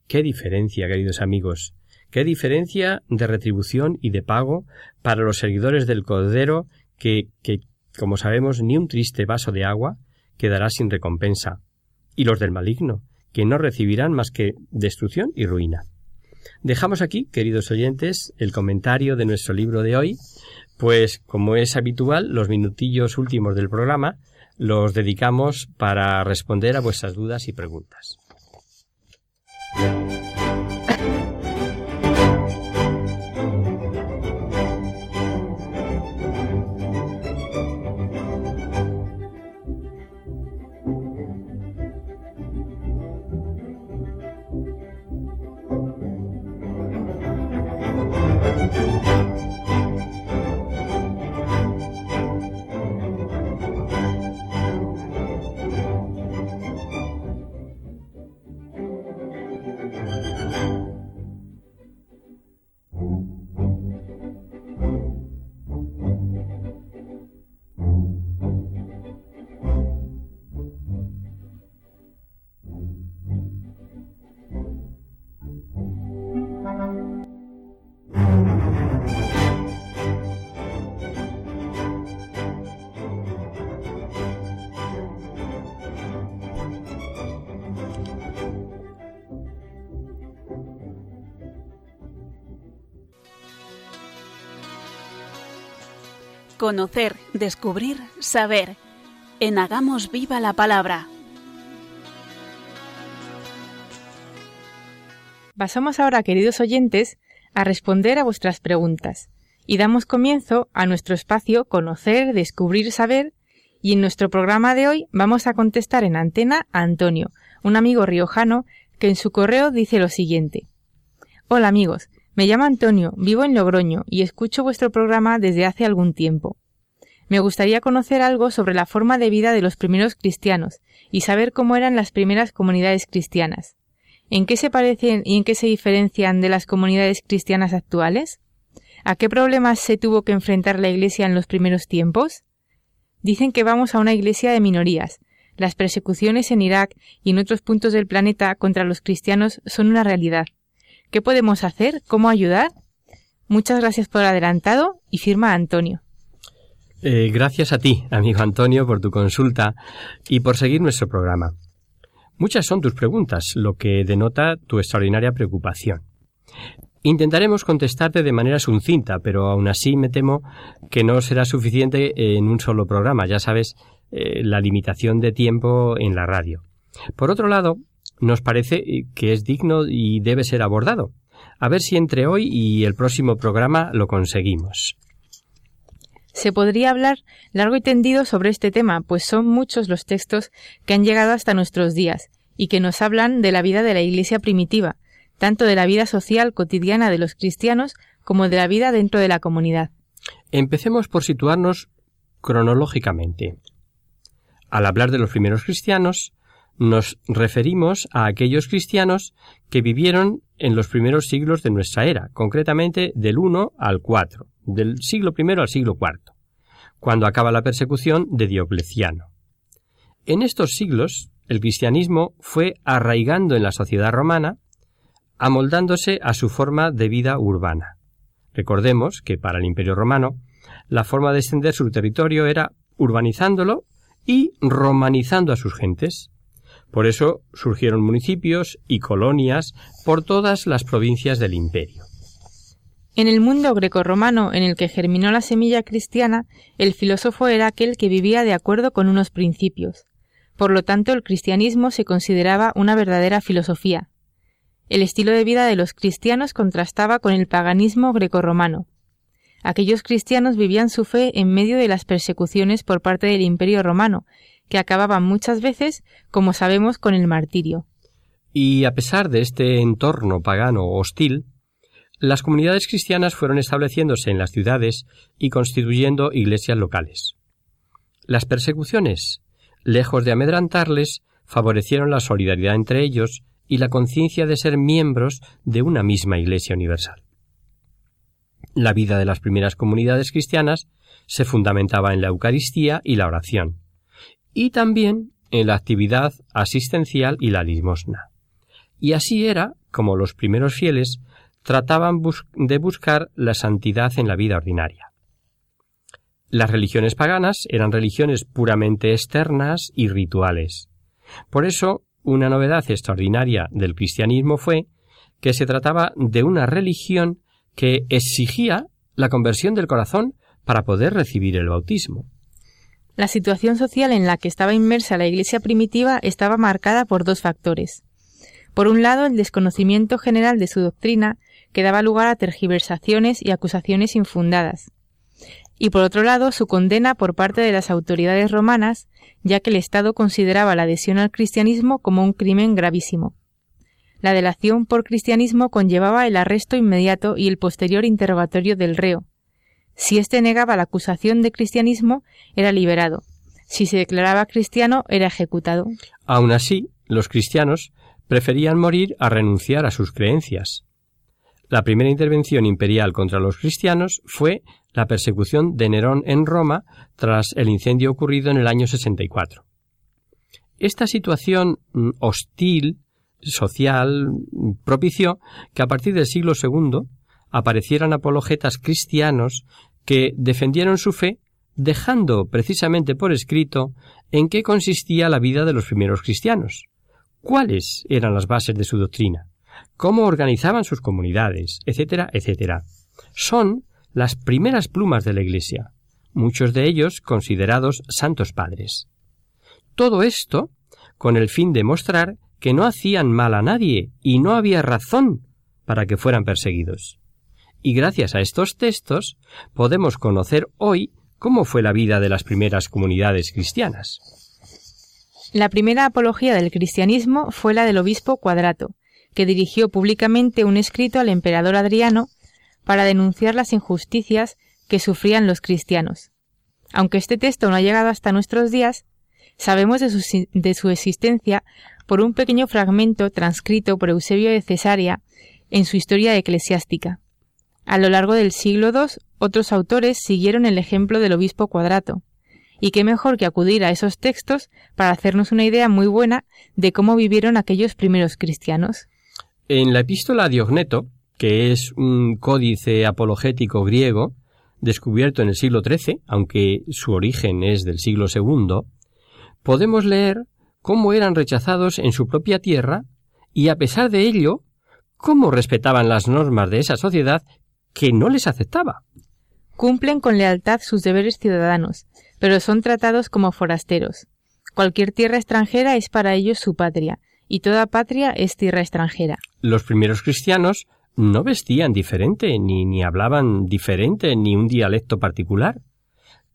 Qué 0.08 0.24
diferencia, 0.24 0.88
queridos 0.88 1.20
amigos, 1.20 1.74
Qué 2.10 2.22
diferencia 2.22 3.02
de 3.08 3.26
retribución 3.26 3.98
y 4.00 4.10
de 4.10 4.22
pago 4.22 4.64
para 5.02 5.24
los 5.24 5.38
seguidores 5.38 5.88
del 5.88 6.04
Cordero 6.04 6.68
que, 6.96 7.24
que, 7.42 7.58
como 7.98 8.16
sabemos, 8.16 8.62
ni 8.62 8.76
un 8.76 8.86
triste 8.86 9.24
vaso 9.26 9.50
de 9.50 9.64
agua 9.64 9.96
quedará 10.36 10.70
sin 10.70 10.90
recompensa, 10.90 11.58
y 12.14 12.22
los 12.22 12.38
del 12.38 12.52
maligno, 12.52 13.02
que 13.34 13.44
no 13.44 13.58
recibirán 13.58 14.12
más 14.12 14.30
que 14.30 14.52
destrucción 14.70 15.30
y 15.34 15.44
ruina. 15.44 15.82
Dejamos 16.62 17.02
aquí, 17.02 17.26
queridos 17.30 17.70
oyentes, 17.70 18.32
el 18.38 18.52
comentario 18.52 19.16
de 19.16 19.26
nuestro 19.26 19.52
libro 19.52 19.82
de 19.82 19.96
hoy, 19.96 20.16
pues 20.78 21.20
como 21.26 21.56
es 21.56 21.76
habitual, 21.76 22.28
los 22.28 22.48
minutillos 22.48 23.18
últimos 23.18 23.54
del 23.54 23.68
programa 23.68 24.16
los 24.56 24.94
dedicamos 24.94 25.68
para 25.76 26.22
responder 26.22 26.76
a 26.76 26.80
vuestras 26.80 27.14
dudas 27.14 27.48
y 27.48 27.52
preguntas. 27.52 28.18
Conocer, 96.64 97.16
descubrir, 97.35 97.98
saber. 98.20 98.79
En 99.38 99.59
Hagamos 99.59 100.11
Viva 100.11 100.40
la 100.40 100.55
Palabra. 100.55 101.09
Pasamos 105.59 106.00
ahora, 106.00 106.22
queridos 106.22 106.61
oyentes, 106.61 107.18
a 107.53 107.64
responder 107.64 108.18
a 108.18 108.24
vuestras 108.24 108.61
preguntas 108.61 109.29
y 109.66 109.77
damos 109.77 110.07
comienzo 110.07 110.70
a 110.72 110.87
nuestro 110.87 111.14
espacio 111.14 111.66
Conocer, 111.66 112.33
Descubrir, 112.33 112.92
Saber 112.92 113.35
y 113.83 113.92
en 113.92 114.00
nuestro 114.00 114.31
programa 114.31 114.74
de 114.74 114.88
hoy 114.88 115.07
vamos 115.12 115.46
a 115.46 115.53
contestar 115.53 116.03
en 116.03 116.16
antena 116.16 116.66
a 116.72 116.81
Antonio, 116.81 117.31
un 117.62 117.77
amigo 117.77 118.07
riojano 118.07 118.64
que 118.98 119.09
en 119.09 119.16
su 119.16 119.33
correo 119.33 119.70
dice 119.70 119.98
lo 119.98 120.09
siguiente. 120.09 120.66
Hola 121.46 121.68
amigos, 121.68 122.09
me 122.34 122.46
llamo 122.46 122.64
Antonio, 122.64 123.14
vivo 123.16 123.44
en 123.44 123.54
Logroño 123.54 124.04
y 124.06 124.22
escucho 124.22 124.62
vuestro 124.64 124.90
programa 124.90 125.38
desde 125.38 125.66
hace 125.66 125.84
algún 125.84 126.14
tiempo. 126.14 126.56
Me 127.28 127.38
gustaría 127.38 127.80
conocer 127.80 128.22
algo 128.22 128.50
sobre 128.50 128.74
la 128.74 128.86
forma 128.86 129.18
de 129.18 129.30
vida 129.30 129.52
de 129.52 129.62
los 129.62 129.76
primeros 129.76 130.14
cristianos 130.14 130.80
y 131.10 131.22
saber 131.22 131.52
cómo 131.52 131.76
eran 131.76 131.96
las 131.96 132.10
primeras 132.10 132.52
comunidades 132.52 133.06
cristianas. 133.06 133.76
¿En 134.30 134.46
qué 134.46 134.56
se 134.56 134.70
parecen 134.70 135.22
y 135.24 135.36
en 135.36 135.44
qué 135.44 135.54
se 135.54 135.66
diferencian 135.66 136.40
de 136.40 136.48
las 136.48 136.66
comunidades 136.66 137.22
cristianas 137.26 137.72
actuales? 137.72 138.40
¿A 139.04 139.16
qué 139.16 139.28
problemas 139.28 139.78
se 139.78 139.96
tuvo 139.96 140.22
que 140.22 140.32
enfrentar 140.32 140.80
la 140.80 140.88
Iglesia 140.88 141.26
en 141.26 141.34
los 141.34 141.46
primeros 141.46 141.86
tiempos? 141.86 142.42
Dicen 143.22 143.52
que 143.52 143.62
vamos 143.62 143.94
a 143.94 144.00
una 144.00 144.12
Iglesia 144.12 144.50
de 144.50 144.60
minorías. 144.60 145.20
Las 145.56 145.74
persecuciones 145.76 146.50
en 146.50 146.62
Irak 146.62 146.96
y 147.22 147.30
en 147.30 147.38
otros 147.38 147.62
puntos 147.62 147.92
del 147.92 148.06
planeta 148.06 148.54
contra 148.56 148.84
los 148.84 149.00
cristianos 149.00 149.62
son 149.66 149.86
una 149.86 150.02
realidad. 150.02 150.46
¿Qué 151.14 151.22
podemos 151.22 151.62
hacer? 151.62 152.03
¿Cómo 152.09 152.29
ayudar? 152.29 152.72
Muchas 153.46 153.79
gracias 153.79 154.09
por 154.09 154.24
adelantado 154.24 154.96
y 155.12 155.18
firma 155.18 155.55
Antonio. 155.55 156.00
Eh, 157.03 157.31
gracias 157.33 157.72
a 157.72 157.79
ti, 157.79 158.03
amigo 158.11 158.42
Antonio, 158.42 158.85
por 158.85 158.98
tu 158.98 159.12
consulta 159.12 159.77
y 160.29 160.40
por 160.40 160.57
seguir 160.57 160.81
nuestro 160.81 161.07
programa. 161.07 161.53
Muchas 162.37 162.66
son 162.66 162.81
tus 162.81 162.94
preguntas, 162.94 163.53
lo 163.55 163.74
que 163.74 164.03
denota 164.05 164.57
tu 164.66 164.81
extraordinaria 164.81 165.31
preocupación. 165.31 166.00
Intentaremos 167.05 167.64
contestarte 167.64 168.24
de 168.24 168.33
manera 168.33 168.59
sucinta, 168.59 169.20
pero 169.22 169.46
aún 169.46 169.68
así 169.68 169.96
me 169.96 170.09
temo 170.09 170.42
que 170.90 171.05
no 171.05 171.20
será 171.20 171.44
suficiente 171.44 172.12
en 172.16 172.48
un 172.48 172.59
solo 172.59 172.87
programa. 172.87 173.29
Ya 173.29 173.38
sabes, 173.38 173.77
eh, 174.11 174.42
la 174.42 174.61
limitación 174.61 175.20
de 175.20 175.31
tiempo 175.31 175.96
en 175.96 176.16
la 176.16 176.27
radio. 176.27 176.64
Por 177.14 177.31
otro 177.31 177.46
lado, 177.46 177.77
nos 178.20 178.40
parece 178.40 178.85
que 179.14 179.33
es 179.33 179.44
digno 179.44 179.87
y 179.88 180.20
debe 180.20 180.44
ser 180.44 180.62
abordado. 180.62 181.12
A 181.58 181.69
ver 181.69 181.81
si 181.81 181.96
entre 181.96 182.27
hoy 182.27 182.48
y 182.50 182.85
el 182.85 182.94
próximo 182.94 183.37
programa 183.37 183.90
lo 183.92 184.06
conseguimos. 184.06 184.96
Se 186.33 186.52
podría 186.52 186.90
hablar 186.90 187.19
largo 187.52 187.77
y 187.77 187.81
tendido 187.81 188.25
sobre 188.25 188.50
este 188.50 188.73
tema, 188.73 189.02
pues 189.02 189.25
son 189.25 189.46
muchos 189.46 189.88
los 189.88 190.04
textos 190.04 190.50
que 190.85 190.94
han 190.94 191.04
llegado 191.04 191.33
hasta 191.33 191.54
nuestros 191.54 191.94
días 191.94 192.29
y 192.56 192.69
que 192.69 192.81
nos 192.81 193.02
hablan 193.02 193.40
de 193.40 193.52
la 193.52 193.62
vida 193.62 193.83
de 193.83 193.94
la 193.94 194.02
Iglesia 194.02 194.40
primitiva, 194.40 194.96
tanto 195.38 195.65
de 195.65 195.77
la 195.77 195.87
vida 195.87 196.06
social 196.06 196.52
cotidiana 196.52 197.10
de 197.10 197.19
los 197.19 197.35
cristianos 197.35 197.94
como 198.25 198.48
de 198.48 198.56
la 198.56 198.67
vida 198.67 198.90
dentro 198.90 199.21
de 199.21 199.29
la 199.29 199.38
comunidad. 199.38 199.90
Empecemos 200.50 201.08
por 201.08 201.23
situarnos 201.23 201.88
cronológicamente. 202.40 203.56
Al 204.71 204.87
hablar 204.87 205.10
de 205.10 205.19
los 205.19 205.31
primeros 205.31 205.65
cristianos, 205.65 206.33
nos 206.79 207.18
referimos 207.27 208.08
a 208.12 208.27
aquellos 208.27 208.68
cristianos 208.68 209.35
que 209.70 209.83
vivieron 209.83 210.40
en 210.58 210.75
los 210.75 210.88
primeros 210.88 211.27
siglos 211.27 211.62
de 211.62 211.70
nuestra 211.70 212.06
era, 212.06 212.29
concretamente 212.33 213.12
del 213.14 213.38
1 213.38 213.72
al 213.79 214.00
4, 214.00 214.46
del 214.66 214.96
siglo 215.00 215.33
I 215.37 215.52
al 215.58 215.68
siglo 215.68 215.96
IV, 216.00 216.33
cuando 216.98 217.27
acaba 217.27 217.52
la 217.52 217.62
persecución 217.62 218.27
de 218.31 218.46
Diocleciano. 218.46 219.27
En 220.27 220.42
estos 220.42 220.72
siglos, 220.72 221.31
el 221.48 221.60
cristianismo 221.60 222.35
fue 222.40 222.75
arraigando 222.85 223.56
en 223.56 223.62
la 223.62 223.72
sociedad 223.72 224.12
romana, 224.12 224.56
amoldándose 225.38 226.18
a 226.22 226.33
su 226.33 226.48
forma 226.48 226.90
de 226.90 227.08
vida 227.08 227.38
urbana. 227.38 227.98
Recordemos 228.54 229.20
que 229.22 229.37
para 229.37 229.58
el 229.58 229.64
Imperio 229.64 229.94
romano, 229.94 230.37
la 230.88 231.04
forma 231.04 231.33
de 231.33 231.40
extender 231.40 231.75
su 231.75 231.90
territorio 231.90 232.46
era 232.46 232.70
urbanizándolo 232.96 233.85
y 234.25 234.52
romanizando 234.60 235.52
a 235.52 235.56
sus 235.56 235.75
gentes, 235.75 236.31
por 236.94 237.08
eso 237.08 237.42
surgieron 237.52 238.02
municipios 238.02 238.78
y 238.86 239.00
colonias 239.00 239.74
por 240.04 240.22
todas 240.22 240.68
las 240.68 240.84
provincias 240.84 241.40
del 241.40 241.52
imperio. 241.52 242.04
En 243.16 243.26
el 243.26 243.40
mundo 243.40 243.74
grecorromano 243.74 244.52
en 244.54 244.62
el 244.62 244.76
que 244.76 244.88
germinó 244.88 245.32
la 245.32 245.40
semilla 245.40 245.82
cristiana, 245.82 246.46
el 246.78 246.94
filósofo 246.94 247.48
era 247.48 247.66
aquel 247.66 247.96
que 247.96 248.08
vivía 248.08 248.44
de 248.44 248.52
acuerdo 248.52 248.92
con 248.92 249.08
unos 249.08 249.30
principios. 249.30 250.06
Por 250.56 250.70
lo 250.70 250.84
tanto, 250.84 251.12
el 251.12 251.24
cristianismo 251.24 251.90
se 251.90 252.04
consideraba 252.04 252.72
una 252.76 252.94
verdadera 252.94 253.40
filosofía. 253.40 254.08
El 254.88 255.02
estilo 255.02 255.32
de 255.32 255.42
vida 255.42 255.66
de 255.66 255.74
los 255.74 255.94
cristianos 255.94 256.54
contrastaba 256.54 257.18
con 257.18 257.32
el 257.32 257.48
paganismo 257.48 258.12
grecorromano. 258.12 258.86
Aquellos 259.64 260.04
cristianos 260.04 260.56
vivían 260.56 260.90
su 260.90 261.04
fe 261.04 261.40
en 261.40 261.48
medio 261.48 261.76
de 261.76 261.88
las 261.88 262.04
persecuciones 262.04 262.84
por 262.84 263.00
parte 263.00 263.26
del 263.26 263.40
imperio 263.40 263.82
romano 263.82 264.26
que 264.69 264.79
acababan 264.79 265.23
muchas 265.23 265.60
veces, 265.60 266.02
como 266.31 266.52
sabemos, 266.52 266.98
con 266.98 267.15
el 267.15 267.27
martirio. 267.27 267.87
Y 268.52 268.85
a 268.85 268.92
pesar 268.92 269.31
de 269.31 269.40
este 269.40 269.81
entorno 269.81 270.40
pagano 270.40 270.88
hostil, 270.88 271.44
las 272.19 272.42
comunidades 272.42 272.87
cristianas 272.87 273.35
fueron 273.35 273.58
estableciéndose 273.58 274.31
en 274.31 274.38
las 274.38 274.50
ciudades 274.50 275.06
y 275.38 275.50
constituyendo 275.50 276.33
iglesias 276.33 276.79
locales. 276.79 277.35
Las 278.27 278.46
persecuciones, 278.46 279.42
lejos 279.83 280.25
de 280.25 280.33
amedrantarles, 280.33 281.23
favorecieron 281.44 282.10
la 282.10 282.21
solidaridad 282.21 282.75
entre 282.75 283.02
ellos 283.02 283.42
y 283.67 283.79
la 283.79 283.88
conciencia 283.88 284.46
de 284.46 284.56
ser 284.56 284.79
miembros 284.79 285.40
de 285.65 285.83
una 285.83 286.02
misma 286.02 286.38
Iglesia 286.38 286.75
universal. 286.75 287.23
La 288.75 288.92
vida 288.92 289.19
de 289.19 289.25
las 289.25 289.40
primeras 289.40 289.77
comunidades 289.77 290.33
cristianas 290.33 290.88
se 291.27 291.44
fundamentaba 291.44 292.12
en 292.12 292.21
la 292.21 292.29
Eucaristía 292.29 293.00
y 293.04 293.17
la 293.17 293.27
oración, 293.27 293.81
y 294.55 294.71
también 294.71 295.33
en 295.50 295.67
la 295.67 295.75
actividad 295.75 296.33
asistencial 296.55 297.37
y 297.40 297.50
la 297.50 297.63
limosna. 297.63 298.31
Y 298.98 299.13
así 299.13 299.46
era 299.46 299.75
como 299.90 300.17
los 300.17 300.35
primeros 300.35 300.75
fieles 300.75 301.21
trataban 301.63 302.23
de 302.55 302.79
buscar 302.79 303.31
la 303.35 303.55
santidad 303.55 304.13
en 304.19 304.29
la 304.29 304.37
vida 304.37 304.57
ordinaria. 304.57 305.13
Las 306.48 306.71
religiones 306.71 307.15
paganas 307.15 307.67
eran 307.69 307.90
religiones 307.90 308.44
puramente 308.44 309.13
externas 309.13 309.90
y 309.94 310.09
rituales. 310.09 310.88
Por 311.50 311.65
eso, 311.65 312.02
una 312.23 312.48
novedad 312.48 312.85
extraordinaria 312.90 313.67
del 313.71 313.94
cristianismo 313.94 314.57
fue 314.57 314.87
que 315.40 315.52
se 315.52 315.67
trataba 315.67 316.13
de 316.17 316.42
una 316.42 316.67
religión 316.67 317.40
que 317.75 318.07
exigía 318.09 318.87
la 319.17 319.29
conversión 319.29 319.75
del 319.75 319.87
corazón 319.87 320.35
para 320.65 320.85
poder 320.85 321.15
recibir 321.15 321.57
el 321.57 321.69
bautismo. 321.69 322.27
La 323.17 323.29
situación 323.29 323.77
social 323.77 324.10
en 324.10 324.27
la 324.27 324.37
que 324.37 324.48
estaba 324.48 324.75
inmersa 324.75 325.17
la 325.17 325.27
Iglesia 325.27 325.60
primitiva 325.60 326.19
estaba 326.23 326.56
marcada 326.56 327.04
por 327.04 327.23
dos 327.23 327.40
factores. 327.42 328.02
Por 328.75 328.88
un 328.88 329.02
lado, 329.02 329.27
el 329.27 329.37
desconocimiento 329.37 330.19
general 330.19 330.58
de 330.58 330.67
su 330.67 330.81
doctrina, 330.81 331.38
que 331.73 331.85
daba 331.85 332.02
lugar 332.02 332.27
a 332.27 332.35
tergiversaciones 332.35 333.40
y 333.40 333.52
acusaciones 333.52 334.17
infundadas. 334.17 334.90
Y 335.79 335.90
por 335.90 336.02
otro 336.02 336.25
lado, 336.25 336.50
su 336.50 336.67
condena 336.67 337.15
por 337.15 337.35
parte 337.35 337.60
de 337.60 337.71
las 337.71 337.88
autoridades 337.90 338.50
romanas, 338.50 339.08
ya 339.44 339.60
que 339.60 339.71
el 339.71 339.77
Estado 339.77 340.12
consideraba 340.12 340.75
la 340.75 340.83
adhesión 340.83 341.19
al 341.19 341.31
cristianismo 341.31 342.00
como 342.00 342.25
un 342.25 342.33
crimen 342.33 342.75
gravísimo. 342.75 343.35
La 344.21 344.33
delación 344.33 344.87
por 344.87 345.04
cristianismo 345.04 345.69
conllevaba 345.69 346.27
el 346.27 346.37
arresto 346.37 346.77
inmediato 346.77 347.37
y 347.37 347.46
el 347.46 347.58
posterior 347.58 348.04
interrogatorio 348.04 348.75
del 348.75 348.96
reo, 348.96 349.25
si 349.96 350.18
éste 350.18 350.40
negaba 350.42 350.76
la 350.76 350.84
acusación 350.84 351.42
de 351.42 351.52
cristianismo, 351.52 352.22
era 352.56 352.72
liberado. 352.72 353.22
Si 353.66 353.86
se 353.86 353.96
declaraba 353.96 354.46
cristiano, 354.46 355.04
era 355.08 355.26
ejecutado. 355.26 355.86
Aun 356.26 356.52
así, 356.52 356.88
los 357.06 357.28
cristianos 357.28 357.92
preferían 358.28 358.78
morir 358.78 359.14
a 359.18 359.28
renunciar 359.28 359.86
a 359.86 359.90
sus 359.90 360.12
creencias. 360.12 360.84
La 361.68 361.82
primera 361.82 362.10
intervención 362.10 362.66
imperial 362.66 363.12
contra 363.12 363.40
los 363.40 363.56
cristianos 363.56 364.22
fue 364.26 364.62
la 364.92 365.06
persecución 365.06 365.76
de 365.76 365.88
Nerón 365.88 366.22
en 366.26 366.46
Roma 366.46 366.84
tras 367.16 367.52
el 367.56 367.68
incendio 367.68 368.10
ocurrido 368.10 368.50
en 368.50 368.58
el 368.58 368.68
año 368.68 368.86
64. 368.86 369.64
Esta 370.78 371.06
situación 371.06 371.78
mm, 371.92 372.10
hostil 372.20 372.98
social 373.40 374.28
propició 374.84 375.38
que 375.74 375.82
a 375.82 375.86
partir 375.86 376.14
del 376.14 376.26
siglo 376.26 376.52
II 376.60 377.08
aparecieran 377.55 378.13
apologetas 378.13 378.79
cristianos 378.79 379.65
que 380.05 380.33
defendieron 380.37 380.98
su 380.98 381.13
fe 381.13 381.38
dejando 381.77 382.46
precisamente 382.46 383.15
por 383.15 383.33
escrito 383.33 383.92
en 384.33 384.48
qué 384.48 384.65
consistía 384.65 385.29
la 385.29 385.38
vida 385.38 385.65
de 385.65 385.73
los 385.73 385.87
primeros 385.87 386.21
cristianos, 386.23 386.87
cuáles 387.42 388.05
eran 388.09 388.35
las 388.35 388.48
bases 388.48 388.75
de 388.75 388.83
su 388.83 388.98
doctrina, 388.98 389.46
cómo 389.96 390.25
organizaban 390.25 390.83
sus 390.83 391.00
comunidades, 391.00 391.79
etcétera, 391.87 392.29
etcétera. 392.33 392.83
Son 393.37 393.85
las 394.13 394.35
primeras 394.35 394.88
plumas 394.88 395.23
de 395.23 395.35
la 395.35 395.42
Iglesia, 395.42 395.92
muchos 396.33 396.73
de 396.75 396.88
ellos 396.88 397.21
considerados 397.21 398.02
santos 398.09 398.52
padres. 398.52 399.07
Todo 399.94 400.25
esto 400.25 400.71
con 401.19 401.37
el 401.37 401.48
fin 401.48 401.73
de 401.73 401.85
mostrar 401.85 402.35
que 402.59 402.75
no 402.75 402.85
hacían 402.85 403.31
mal 403.31 403.55
a 403.55 403.63
nadie 403.63 404.11
y 404.21 404.40
no 404.40 404.57
había 404.57 404.83
razón 404.83 405.46
para 405.85 406.07
que 406.07 406.17
fueran 406.17 406.42
perseguidos. 406.42 407.21
Y 407.87 407.92
gracias 407.92 408.35
a 408.35 408.40
estos 408.40 408.78
textos 408.78 409.37
podemos 409.74 410.16
conocer 410.16 410.68
hoy 410.78 411.12
cómo 411.38 411.66
fue 411.66 411.82
la 411.82 411.92
vida 411.92 412.18
de 412.18 412.30
las 412.30 412.42
primeras 412.42 412.88
comunidades 412.88 413.52
cristianas. 413.52 414.20
La 415.52 415.68
primera 415.68 416.06
apología 416.06 416.54
del 416.54 416.70
cristianismo 416.70 417.50
fue 417.50 417.74
la 417.74 417.85
del 417.85 417.98
obispo 417.98 418.38
Cuadrato, 418.38 418.94
que 419.35 419.44
dirigió 419.44 419.90
públicamente 419.90 420.64
un 420.64 420.78
escrito 420.78 421.20
al 421.20 421.28
emperador 421.28 421.76
Adriano 421.76 422.28
para 422.85 423.04
denunciar 423.04 423.54
las 423.54 423.74
injusticias 423.74 424.56
que 424.88 424.98
sufrían 424.98 425.46
los 425.46 425.60
cristianos. 425.60 426.30
Aunque 426.94 427.18
este 427.18 427.37
texto 427.37 427.68
no 427.68 427.76
ha 427.76 427.82
llegado 427.82 428.08
hasta 428.08 428.32
nuestros 428.32 428.70
días, 428.70 429.04
sabemos 429.58 430.00
de 430.00 430.74
su, 430.74 430.88
existencia 430.88 431.64
por 432.06 432.22
un 432.22 432.32
pequeño 432.32 432.66
fragmento 432.66 433.28
transcrito 433.28 433.98
por 433.98 434.08
Eusebio 434.08 434.48
de 434.48 434.62
Cesarea 434.62 435.20
en 435.68 435.85
su 435.85 435.98
historia 435.98 436.35
eclesiástica. 436.35 437.20
A 437.87 437.98
lo 437.98 438.08
largo 438.08 438.35
del 438.35 438.52
siglo 438.52 438.88
II, 438.88 439.18
otros 439.38 439.72
autores 439.72 440.18
siguieron 440.18 440.66
el 440.66 440.78
ejemplo 440.78 441.20
del 441.20 441.32
obispo 441.32 441.68
Cuadrato, 441.68 442.22
y 442.80 442.90
qué 442.90 443.04
mejor 443.04 443.37
que 443.37 443.46
acudir 443.46 443.85
a 443.85 443.90
esos 443.90 444.18
textos 444.18 444.70
para 444.94 445.10
hacernos 445.10 445.52
una 445.52 445.64
idea 445.64 445.88
muy 445.88 446.06
buena 446.06 446.44
de 446.76 446.92
cómo 446.92 447.16
vivieron 447.16 447.56
aquellos 447.56 447.94
primeros 447.94 448.37
cristianos. 448.37 449.06
En 449.68 449.92
la 449.92 450.00
epístola 450.00 450.44
a 450.44 450.48
Diogneto, 450.48 451.06
que 451.38 451.72
es 451.72 451.92
un 451.96 452.37
códice 452.37 453.06
apologético 453.06 453.85
griego, 453.85 454.35
descubierto 454.80 455.42
en 455.42 455.48
el 455.48 455.54
siglo 455.54 455.80
XIII, 455.82 456.20
aunque 456.26 456.82
su 456.90 457.12
origen 457.12 457.62
es 457.62 457.82
del 457.85 457.98
siglo 457.98 458.26
II, 458.32 458.82
podemos 459.62 460.04
leer 460.04 460.42
cómo 460.82 461.12
eran 461.12 461.35
rechazados 461.35 461.98
en 461.98 462.12
su 462.12 462.26
propia 462.26 462.58
tierra 462.58 463.02
y 463.52 463.68
a 463.68 463.76
pesar 463.76 464.10
de 464.10 464.20
ello, 464.20 464.60
cómo 465.16 465.50
respetaban 465.50 466.08
las 466.08 466.28
normas 466.28 466.68
de 466.68 466.80
esa 466.80 466.96
sociedad 466.96 467.42
que 467.94 468.12
no 468.12 468.28
les 468.28 468.46
aceptaba. 468.46 469.02
Cumplen 469.76 470.20
con 470.20 470.36
lealtad 470.36 470.80
sus 470.82 471.02
deberes 471.02 471.38
ciudadanos, 471.38 472.06
pero 472.38 472.60
son 472.60 472.82
tratados 472.82 473.30
como 473.30 473.52
forasteros. 473.52 474.26
Cualquier 474.74 475.12
tierra 475.12 475.36
extranjera 475.36 475.96
es 475.96 476.08
para 476.08 476.34
ellos 476.34 476.58
su 476.58 476.74
patria, 476.74 477.18
y 477.48 477.60
toda 477.60 477.86
patria 477.86 478.30
es 478.30 478.56
tierra 478.56 478.80
extranjera. 478.80 479.36
Los 479.60 479.84
primeros 479.84 480.22
cristianos 480.22 480.86
no 481.16 481.44
vestían 481.44 481.92
diferente, 481.92 482.58
ni, 482.58 482.84
ni 482.84 483.02
hablaban 483.02 483.66
diferente, 483.66 484.34
ni 484.36 484.56
un 484.56 484.66
dialecto 484.66 485.18
particular. 485.18 485.80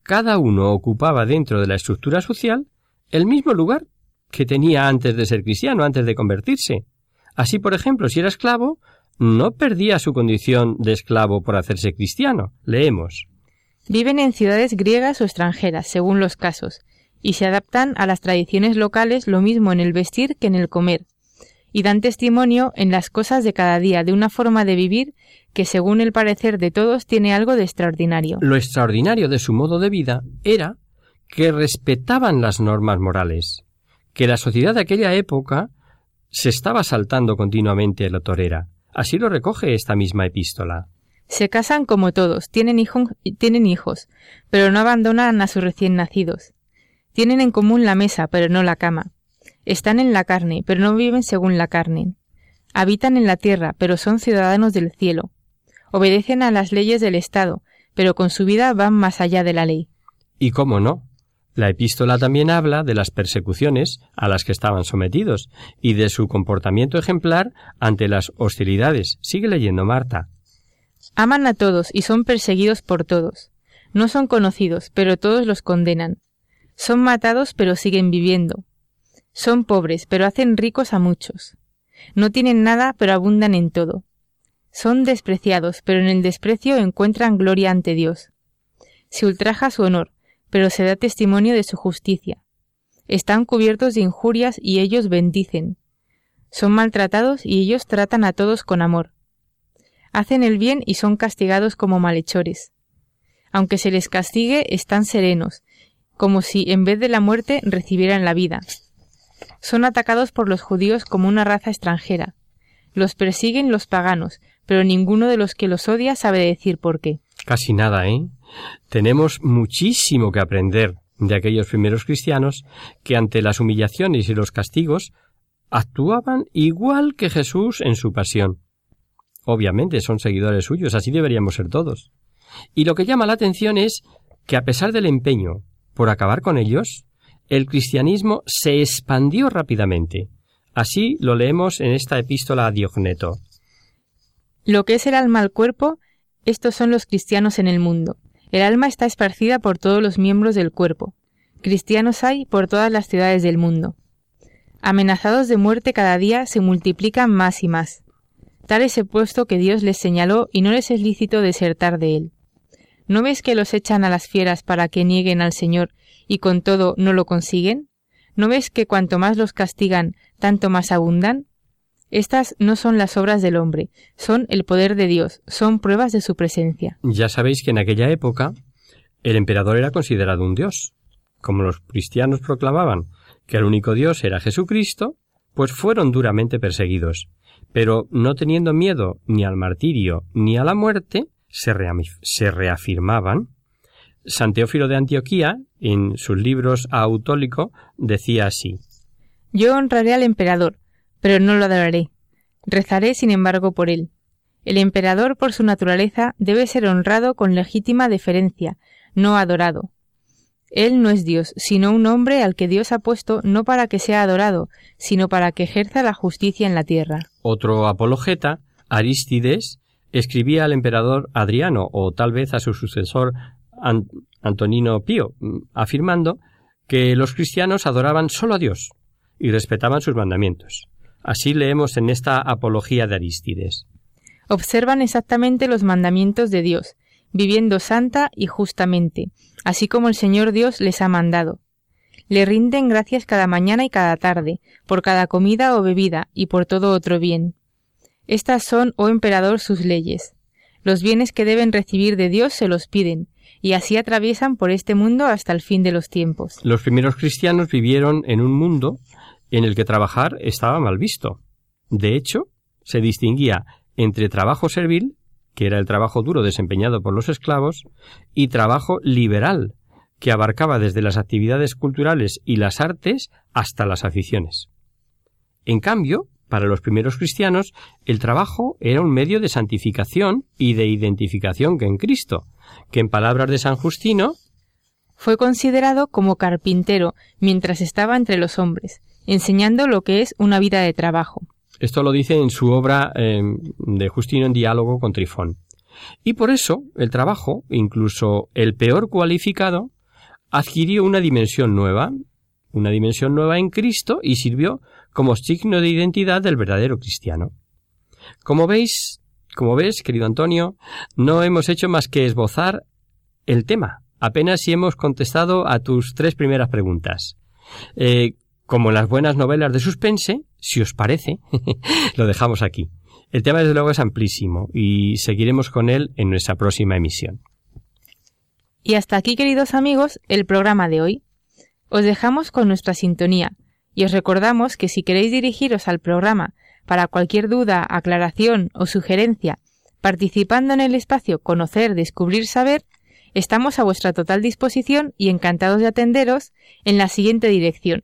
Cada 0.04 0.38
uno 0.38 0.72
ocupaba 0.72 1.26
dentro 1.26 1.62
de 1.62 1.68
la 1.68 1.76
estructura 1.76 2.22
social 2.22 2.68
el 3.10 3.26
mismo 3.26 3.54
lugar 3.54 3.86
que 4.32 4.46
tenía 4.46 4.88
antes 4.88 5.16
de 5.16 5.26
ser 5.26 5.44
cristiano, 5.44 5.84
antes 5.84 6.06
de 6.06 6.16
convertirse. 6.16 6.86
Así, 7.36 7.60
por 7.60 7.74
ejemplo, 7.74 8.10
si 8.10 8.20
era 8.20 8.28
esclavo, 8.28 8.80
no 9.20 9.52
perdía 9.52 10.00
su 10.00 10.14
condición 10.14 10.76
de 10.80 10.94
esclavo 10.94 11.42
por 11.42 11.58
hacerse 11.58 11.94
cristiano. 11.94 12.54
Leemos. 12.64 13.26
Viven 13.88 14.18
en 14.18 14.34
ciudades 14.34 14.76
griegas 14.76 15.20
o 15.22 15.26
extranjeras, 15.26 15.88
según 15.88 16.20
los 16.20 16.38
casos, 16.38 16.80
y 17.22 17.34
se 17.34 17.46
adaptan 17.46 17.94
a 17.98 18.08
las 18.08 18.22
tradiciones 18.22 18.78
locales 18.78 19.28
lo 19.28 19.42
mismo 19.42 19.74
en 19.74 19.82
el 19.82 19.94
vestir 19.94 20.38
que 20.40 20.48
en 20.48 20.56
el 20.56 20.70
comer, 20.70 21.06
y 21.72 21.84
dan 21.84 22.02
testimonio 22.02 22.72
en 22.76 22.92
las 22.92 23.10
cosas 23.10 23.44
de 23.44 23.54
cada 23.54 23.80
día 23.80 24.04
de 24.04 24.14
una 24.14 24.30
forma 24.30 24.64
de 24.64 24.76
vivir 24.76 25.14
que, 25.54 25.66
según 25.66 26.02
el 26.02 26.14
parecer 26.14 26.58
de 26.58 26.72
todos, 26.72 27.06
tiene 27.06 27.34
algo 27.34 27.56
de 27.56 27.64
extraordinario. 27.64 28.38
Lo 28.42 28.56
extraordinario 28.56 29.28
de 29.28 29.40
su 29.40 29.54
modo 29.54 29.80
de 29.80 29.90
vida 29.90 30.22
era 30.44 30.76
que 31.28 31.52
respetaban 31.52 32.42
las 32.42 32.60
normas 32.60 33.00
morales, 33.00 33.64
que 34.14 34.28
la 34.28 34.38
sociedad 34.38 34.74
de 34.74 34.82
aquella 34.82 35.14
época 35.14 35.70
se 36.30 36.50
estaba 36.50 36.84
saltando 36.84 37.36
continuamente 37.36 38.10
la 38.10 38.20
torera. 38.20 38.68
Así 38.94 39.18
lo 39.18 39.30
recoge 39.30 39.74
esta 39.74 39.96
misma 39.96 40.26
epístola. 40.26 40.88
Se 41.28 41.50
casan 41.50 41.86
como 41.86 42.12
todos, 42.12 42.50
tienen, 42.50 42.84
tienen 43.38 43.66
hijos, 43.68 44.10
pero 44.50 44.72
no 44.72 44.80
abandonan 44.80 45.42
a 45.42 45.48
sus 45.48 45.64
recién 45.64 45.96
nacidos. 45.96 46.54
Tienen 47.14 47.40
en 47.40 47.52
común 47.52 47.86
la 47.86 47.96
mesa, 47.96 48.28
pero 48.28 48.50
no 48.50 48.64
la 48.64 48.76
cama. 48.76 49.12
Están 49.66 50.00
en 50.00 50.14
la 50.14 50.24
carne, 50.24 50.64
pero 50.66 50.82
no 50.82 50.96
viven 50.96 51.22
según 51.22 51.58
la 51.58 51.68
carne. 51.68 52.16
Habitan 52.74 53.18
en 53.18 53.26
la 53.26 53.38
tierra, 53.38 53.76
pero 53.78 53.98
son 53.98 54.20
ciudadanos 54.20 54.74
del 54.74 54.92
cielo. 54.92 55.32
Obedecen 55.92 56.44
a 56.44 56.52
las 56.52 56.72
leyes 56.72 57.02
del 57.02 57.16
Estado, 57.16 57.62
pero 57.94 58.16
con 58.16 58.30
su 58.30 58.46
vida 58.46 58.74
van 58.74 58.94
más 58.94 59.22
allá 59.22 59.44
de 59.44 59.54
la 59.54 59.66
ley. 59.66 59.88
Y 60.38 60.52
cómo 60.52 60.80
no, 60.80 61.09
la 61.60 61.70
epístola 61.70 62.18
también 62.18 62.50
habla 62.50 62.84
de 62.84 62.96
las 62.96 63.12
persecuciones 63.12 64.00
a 64.16 64.28
las 64.28 64.44
que 64.44 64.52
estaban 64.52 64.84
sometidos 64.84 65.50
y 65.82 65.94
de 65.94 66.10
su 66.10 66.28
comportamiento 66.28 66.98
ejemplar 66.98 67.52
ante 67.80 68.08
las 68.08 68.32
hostilidades. 68.38 69.18
Sigue 69.22 69.48
leyendo 69.48 69.86
Marta. 69.86 70.30
Aman 71.16 71.46
a 71.46 71.54
todos 71.54 71.90
y 71.94 72.02
son 72.02 72.24
perseguidos 72.24 72.82
por 72.82 73.04
todos. 73.04 73.52
No 73.94 74.08
son 74.08 74.28
conocidos, 74.28 74.92
pero 74.94 75.18
todos 75.18 75.46
los 75.46 75.62
condenan. 75.62 76.18
Son 76.76 77.00
matados, 77.00 77.54
pero 77.54 77.76
siguen 77.76 78.10
viviendo. 78.10 78.64
Son 79.34 79.66
pobres, 79.66 80.06
pero 80.06 80.26
hacen 80.26 80.58
ricos 80.58 80.94
a 80.94 81.00
muchos. 81.00 81.58
No 82.16 82.30
tienen 82.30 82.64
nada, 82.64 82.96
pero 82.98 83.14
abundan 83.14 83.54
en 83.54 83.72
todo. 83.72 84.04
Son 84.72 85.04
despreciados, 85.04 85.82
pero 85.84 86.00
en 86.00 86.08
el 86.08 86.22
desprecio 86.22 86.78
encuentran 86.78 87.38
gloria 87.38 87.72
ante 87.72 87.96
Dios. 87.96 88.30
Se 89.10 89.26
ultraja 89.26 89.72
su 89.72 89.84
honor, 89.84 90.12
pero 90.50 90.70
se 90.70 90.84
da 90.84 90.96
testimonio 90.96 91.54
de 91.54 91.64
su 91.64 91.78
justicia. 91.78 92.44
Están 93.08 93.46
cubiertos 93.46 93.96
de 93.96 94.02
injurias 94.02 94.60
y 94.62 94.80
ellos 94.80 95.10
bendicen. 95.10 95.78
Son 96.52 96.72
maltratados 96.72 97.46
y 97.46 97.60
ellos 97.62 97.86
tratan 97.86 98.24
a 98.24 98.34
todos 98.34 98.64
con 98.64 98.82
amor. 98.82 99.14
Hacen 100.12 100.44
el 100.44 100.58
bien 100.58 100.82
y 100.86 100.96
son 100.96 101.18
castigados 101.18 101.76
como 101.76 102.00
malhechores. 102.00 102.72
Aunque 103.52 103.78
se 103.78 103.92
les 103.92 104.10
castigue, 104.10 104.74
están 104.74 105.06
serenos, 105.06 105.64
como 106.18 106.42
si 106.42 106.72
en 106.72 106.84
vez 106.84 107.00
de 107.00 107.10
la 107.10 107.20
muerte 107.20 107.62
recibieran 107.64 108.26
la 108.26 108.34
vida. 108.34 108.60
Son 109.62 109.86
atacados 109.86 110.32
por 110.32 110.50
los 110.50 110.62
judíos 110.62 111.06
como 111.06 111.28
una 111.28 111.44
raza 111.44 111.70
extranjera. 111.70 112.36
Los 112.94 113.16
persiguen 113.16 113.72
los 113.72 113.88
paganos, 113.88 114.40
pero 114.66 114.84
ninguno 114.84 115.28
de 115.28 115.38
los 115.38 115.54
que 115.54 115.68
los 115.68 115.88
odia 115.88 116.16
sabe 116.16 116.40
decir 116.40 116.78
por 116.78 117.00
qué. 117.00 117.20
Casi 117.46 117.74
nada, 117.74 118.08
¿eh? 118.08 118.28
Tenemos 118.90 119.42
muchísimo 119.42 120.32
que 120.32 120.40
aprender 120.40 120.96
de 121.18 121.36
aquellos 121.36 121.68
primeros 121.68 122.06
cristianos 122.06 122.64
que 123.04 123.16
ante 123.16 123.42
las 123.42 123.60
humillaciones 123.60 124.30
y 124.30 124.36
los 124.36 124.52
castigos 124.52 125.12
actuaban 125.70 126.46
igual 126.54 127.16
que 127.16 127.30
Jesús 127.30 127.82
en 127.82 127.96
su 127.96 128.12
pasión. 128.12 128.60
Obviamente 129.46 130.02
son 130.02 130.20
seguidores 130.20 130.66
suyos, 130.66 130.96
así 130.96 131.12
deberíamos 131.12 131.56
ser 131.56 131.70
todos. 131.70 132.12
Y 132.74 132.86
lo 132.86 132.96
que 132.96 133.06
llama 133.06 133.26
la 133.26 133.34
atención 133.34 133.78
es 133.78 134.02
que 134.46 134.58
a 134.58 134.64
pesar 134.64 134.92
del 134.92 135.06
empeño 135.06 135.64
por 135.94 136.10
acabar 136.10 136.42
con 136.42 136.58
ellos, 136.58 137.06
el 137.50 137.66
cristianismo 137.66 138.44
se 138.46 138.80
expandió 138.80 139.50
rápidamente. 139.50 140.30
Así 140.74 141.18
lo 141.20 141.36
leemos 141.36 141.82
en 141.82 141.92
esta 141.92 142.18
epístola 142.18 142.68
a 142.68 142.72
Diogneto. 142.72 143.40
Lo 144.66 144.86
que 144.86 144.96
es 144.96 145.08
el 145.08 145.16
alma 145.16 145.40
al 145.40 145.52
cuerpo, 145.52 145.98
estos 146.46 146.76
son 146.76 146.92
los 146.92 147.06
cristianos 147.06 147.60
en 147.60 147.68
el 147.68 147.80
mundo. 147.80 148.18
El 148.52 148.64
alma 148.64 148.88
está 148.88 149.06
esparcida 149.06 149.60
por 149.60 149.78
todos 149.78 150.02
los 150.02 150.18
miembros 150.18 150.56
del 150.56 150.72
cuerpo. 150.72 151.14
Cristianos 151.62 152.24
hay 152.24 152.46
por 152.46 152.68
todas 152.68 152.92
las 152.92 153.08
ciudades 153.08 153.44
del 153.44 153.58
mundo. 153.58 153.96
Amenazados 154.82 155.48
de 155.48 155.58
muerte 155.58 155.94
cada 155.94 156.18
día 156.18 156.46
se 156.46 156.62
multiplican 156.62 157.30
más 157.30 157.64
y 157.64 157.68
más. 157.68 158.04
Tal 158.66 158.82
es 158.82 158.98
el 158.98 159.06
puesto 159.06 159.46
que 159.46 159.58
Dios 159.58 159.84
les 159.84 159.98
señaló 159.98 160.48
y 160.52 160.62
no 160.62 160.72
les 160.72 160.90
es 160.90 161.02
lícito 161.02 161.42
desertar 161.42 162.00
de 162.00 162.16
él. 162.16 162.32
¿No 163.08 163.22
ves 163.24 163.42
que 163.42 163.56
los 163.56 163.74
echan 163.74 164.04
a 164.04 164.10
las 164.10 164.28
fieras 164.28 164.64
para 164.64 164.88
que 164.88 165.04
nieguen 165.04 165.42
al 165.42 165.54
Señor 165.54 165.90
y 166.28 166.38
con 166.38 166.62
todo 166.62 166.94
no 166.98 167.12
lo 167.14 167.26
consiguen? 167.26 167.90
¿No 168.36 168.48
ves 168.48 168.70
que 168.70 168.86
cuanto 168.86 169.20
más 169.20 169.38
los 169.38 169.54
castigan, 169.54 170.16
tanto 170.40 170.70
más 170.70 170.92
abundan? 170.92 171.46
Estas 172.12 172.56
no 172.58 172.76
son 172.76 172.98
las 172.98 173.18
obras 173.18 173.42
del 173.42 173.56
hombre, 173.56 173.90
son 174.16 174.46
el 174.50 174.64
poder 174.64 174.96
de 174.96 175.08
Dios, 175.08 175.42
son 175.46 175.80
pruebas 175.80 176.12
de 176.12 176.22
su 176.22 176.36
presencia. 176.36 176.98
Ya 177.04 177.30
sabéis 177.30 177.64
que 177.64 177.72
en 177.72 177.78
aquella 177.78 178.10
época 178.10 178.54
el 179.24 179.36
emperador 179.36 179.78
era 179.78 179.92
considerado 179.92 180.44
un 180.44 180.56
dios. 180.56 180.94
Como 181.42 181.64
los 181.64 181.80
cristianos 181.80 182.42
proclamaban 182.42 183.06
que 183.46 183.58
el 183.58 183.64
único 183.64 183.94
Dios 183.94 184.24
era 184.24 184.40
Jesucristo, 184.40 185.16
pues 185.54 185.72
fueron 185.72 186.12
duramente 186.12 186.60
perseguidos. 186.60 187.28
Pero 187.72 188.08
no 188.12 188.36
teniendo 188.36 188.74
miedo 188.74 189.20
ni 189.26 189.44
al 189.46 189.56
martirio 189.56 190.24
ni 190.34 190.58
a 190.58 190.64
la 190.64 190.76
muerte, 190.76 191.26
se, 191.48 191.74
se 192.22 192.52
reafirmaban. 192.52 193.50
San 194.26 194.54
Teófilo 194.54 194.88
de 194.88 194.96
Antioquía, 194.96 195.58
en 195.80 196.18
sus 196.18 196.38
libros 196.38 196.88
Autólico, 196.92 197.72
decía 197.98 198.48
así 198.48 198.80
Yo 199.54 199.76
honraré 199.76 200.14
al 200.14 200.24
emperador, 200.24 200.78
pero 201.22 201.44
no 201.44 201.56
lo 201.56 201.66
adoraré. 201.66 202.10
Rezaré, 202.66 203.14
sin 203.14 203.32
embargo, 203.32 203.72
por 203.72 203.90
él. 203.90 204.10
El 204.66 204.78
emperador, 204.78 205.38
por 205.38 205.54
su 205.54 205.64
naturaleza, 205.64 206.36
debe 206.38 206.68
ser 206.68 206.86
honrado 206.86 207.34
con 207.34 207.56
legítima 207.56 208.10
deferencia, 208.10 208.78
no 209.16 209.38
adorado. 209.38 209.90
Él 210.72 211.02
no 211.02 211.10
es 211.10 211.26
Dios, 211.26 211.54
sino 211.56 211.92
un 211.92 212.06
hombre 212.06 212.44
al 212.44 212.56
que 212.56 212.68
Dios 212.68 212.92
ha 212.92 213.00
puesto 213.00 213.42
no 213.44 213.64
para 213.64 213.88
que 213.88 214.00
sea 214.00 214.22
adorado, 214.22 214.70
sino 214.98 215.28
para 215.28 215.52
que 215.52 215.64
ejerza 215.64 216.04
la 216.04 216.14
justicia 216.14 216.68
en 216.68 216.76
la 216.76 216.84
tierra. 216.84 217.20
Otro 217.42 217.88
apologeta, 217.88 218.60
Aristides, 218.88 219.80
escribía 220.12 220.66
al 220.66 220.74
emperador 220.74 221.30
Adriano 221.34 221.88
o 221.92 222.12
tal 222.12 222.32
vez 222.32 222.54
a 222.54 222.60
su 222.60 222.74
sucesor 222.74 223.34
Antonino 224.42 225.02
Pío, 225.02 225.34
afirmando 225.74 226.38
que 226.88 227.16
los 227.16 227.34
cristianos 227.34 227.88
adoraban 227.88 228.30
solo 228.30 228.56
a 228.56 228.60
Dios 228.60 228.90
y 229.40 229.52
respetaban 229.52 230.02
sus 230.02 230.16
mandamientos. 230.16 230.88
Así 231.24 231.54
leemos 231.54 231.98
en 231.98 232.10
esta 232.10 232.38
apología 232.38 233.08
de 233.08 233.16
Aristides. 233.16 233.86
Observan 234.48 235.02
exactamente 235.02 235.68
los 235.68 235.84
mandamientos 235.84 236.50
de 236.50 236.62
Dios, 236.62 236.96
viviendo 237.32 237.80
santa 237.80 238.32
y 238.36 238.48
justamente, 238.48 239.30
así 239.64 239.88
como 239.88 240.08
el 240.08 240.16
Señor 240.16 240.52
Dios 240.52 240.82
les 240.82 241.02
ha 241.02 241.08
mandado. 241.08 241.60
Le 242.28 242.46
rinden 242.46 242.90
gracias 242.90 243.26
cada 243.26 243.48
mañana 243.48 243.86
y 243.86 243.90
cada 243.90 244.16
tarde, 244.16 244.60
por 244.86 245.02
cada 245.02 245.28
comida 245.28 245.76
o 245.76 245.82
bebida 245.82 246.30
y 246.34 246.48
por 246.48 246.66
todo 246.66 246.92
otro 246.92 247.20
bien. 247.20 247.56
Estas 248.28 248.64
son, 248.64 248.94
oh 248.96 249.10
emperador, 249.10 249.60
sus 249.60 249.84
leyes. 249.84 250.34
Los 250.84 251.02
bienes 251.02 251.32
que 251.32 251.46
deben 251.46 251.72
recibir 251.72 252.16
de 252.16 252.30
Dios 252.30 252.54
se 252.54 252.68
los 252.68 252.88
piden, 252.88 253.28
y 253.62 253.74
así 253.74 253.98
atraviesan 253.98 254.56
por 254.56 254.72
este 254.72 254.96
mundo 254.96 255.26
hasta 255.26 255.52
el 255.52 255.62
fin 255.62 255.84
de 255.84 255.92
los 255.92 256.10
tiempos. 256.10 256.60
Los 256.64 256.84
primeros 256.84 257.16
cristianos 257.16 257.70
vivieron 257.70 258.22
en 258.26 258.42
un 258.42 258.52
mundo 258.52 259.00
en 259.52 259.64
el 259.64 259.76
que 259.76 259.86
trabajar 259.86 260.38
estaba 260.40 260.80
mal 260.80 260.98
visto. 260.98 261.40
De 261.90 262.16
hecho, 262.16 262.46
se 262.84 263.02
distinguía 263.02 263.66
entre 263.96 264.30
trabajo 264.30 264.70
servil 264.70 265.16
que 265.60 265.66
era 265.66 265.78
el 265.78 265.86
trabajo 265.86 266.22
duro 266.22 266.42
desempeñado 266.42 267.02
por 267.02 267.14
los 267.14 267.28
esclavos, 267.28 267.84
y 268.34 268.48
trabajo 268.48 269.00
liberal, 269.04 269.74
que 270.18 270.32
abarcaba 270.32 270.80
desde 270.80 271.02
las 271.02 271.18
actividades 271.18 271.76
culturales 271.76 272.40
y 272.46 272.56
las 272.56 272.80
artes 272.80 273.30
hasta 273.52 273.86
las 273.86 274.06
aficiones. 274.06 274.68
En 275.66 275.82
cambio, 275.82 276.28
para 276.48 276.66
los 276.66 276.80
primeros 276.80 277.18
cristianos, 277.18 277.74
el 278.06 278.20
trabajo 278.20 278.78
era 278.80 279.02
un 279.02 279.12
medio 279.12 279.42
de 279.42 279.50
santificación 279.50 280.46
y 280.58 280.76
de 280.76 280.88
identificación 280.88 281.78
en 281.82 281.98
Cristo, 281.98 282.46
que 282.90 283.02
en 283.02 283.10
palabras 283.10 283.50
de 283.50 283.58
San 283.58 283.76
Justino 283.76 284.36
fue 285.16 285.36
considerado 285.36 286.08
como 286.08 286.38
carpintero 286.38 287.16
mientras 287.40 287.82
estaba 287.82 288.16
entre 288.16 288.38
los 288.38 288.60
hombres, 288.60 289.02
enseñando 289.34 289.88
lo 289.88 290.02
que 290.02 290.22
es 290.22 290.34
una 290.38 290.60
vida 290.60 290.82
de 290.82 290.94
trabajo. 290.94 291.42
Esto 291.80 292.04
lo 292.04 292.12
dice 292.12 292.36
en 292.36 292.50
su 292.50 292.72
obra 292.72 293.12
em, 293.16 293.60
de 293.78 294.10
Justino 294.10 294.46
en 294.46 294.54
diálogo 294.54 295.00
con 295.00 295.14
Trifón. 295.14 295.58
Y 296.24 296.34
por 296.34 296.50
eso 296.50 296.84
el 296.96 297.10
trabajo, 297.10 297.64
incluso 297.70 298.50
el 298.54 298.76
peor 298.76 299.10
cualificado, 299.10 299.92
adquirió 300.50 301.04
una 301.04 301.20
dimensión 301.20 301.76
nueva, 301.76 302.12
una 302.72 302.90
dimensión 302.90 303.36
nueva 303.36 303.60
en 303.60 303.70
Cristo 303.70 304.20
y 304.22 304.38
sirvió 304.38 304.82
como 305.14 305.36
signo 305.36 305.80
de 305.80 305.90
identidad 305.90 306.42
del 306.42 306.58
verdadero 306.58 306.98
cristiano. 306.98 307.52
Como 308.44 308.68
veis, 308.68 309.22
como 309.56 309.76
ves, 309.76 310.02
querido 310.04 310.26
Antonio, 310.26 310.76
no 311.16 311.44
hemos 311.44 311.70
hecho 311.70 311.88
más 311.88 312.08
que 312.08 312.26
esbozar 312.26 312.84
el 313.46 313.66
tema. 313.66 314.00
Apenas 314.20 314.62
si 314.62 314.72
hemos 314.72 314.96
contestado 314.96 315.68
a 315.68 315.80
tus 315.80 316.14
tres 316.14 316.36
primeras 316.36 316.70
preguntas. 316.70 317.38
Eh, 317.96 318.34
como 318.70 318.92
las 318.92 319.10
buenas 319.10 319.36
novelas 319.36 319.74
de 319.74 319.80
suspense, 319.80 320.42
si 320.60 320.80
os 320.80 320.94
parece, 320.94 321.40
lo 322.16 322.28
dejamos 322.28 322.62
aquí. 322.62 322.92
El 323.32 323.42
tema 323.42 323.60
desde 323.60 323.74
luego 323.74 323.90
es 323.90 324.00
amplísimo 324.00 324.70
y 324.72 325.18
seguiremos 325.18 325.72
con 325.72 325.90
él 325.90 326.12
en 326.16 326.30
nuestra 326.30 326.56
próxima 326.56 326.96
emisión. 326.96 327.42
Y 328.84 328.94
hasta 328.94 329.18
aquí, 329.18 329.36
queridos 329.36 329.74
amigos, 329.74 330.20
el 330.28 330.46
programa 330.46 330.88
de 330.88 331.02
hoy. 331.02 331.24
Os 331.90 332.04
dejamos 332.04 332.52
con 332.52 332.68
nuestra 332.68 332.94
sintonía 332.94 333.54
y 333.96 334.04
os 334.04 334.12
recordamos 334.12 334.78
que 334.78 334.88
si 334.88 335.02
queréis 335.02 335.32
dirigiros 335.32 335.88
al 335.88 335.98
programa 335.98 336.54
para 336.86 337.08
cualquier 337.08 337.50
duda, 337.50 337.84
aclaración 337.90 338.70
o 338.76 338.86
sugerencia, 338.86 339.58
participando 340.00 340.76
en 340.76 340.82
el 340.82 340.94
espacio 340.94 341.40
Conocer, 341.40 341.96
Descubrir, 341.96 342.46
Saber, 342.46 342.84
estamos 343.34 343.80
a 343.80 343.84
vuestra 343.84 344.14
total 344.14 344.44
disposición 344.44 345.16
y 345.18 345.30
encantados 345.30 345.80
de 345.80 345.88
atenderos 345.88 346.54
en 346.86 347.00
la 347.00 347.08
siguiente 347.08 347.48
dirección 347.48 348.04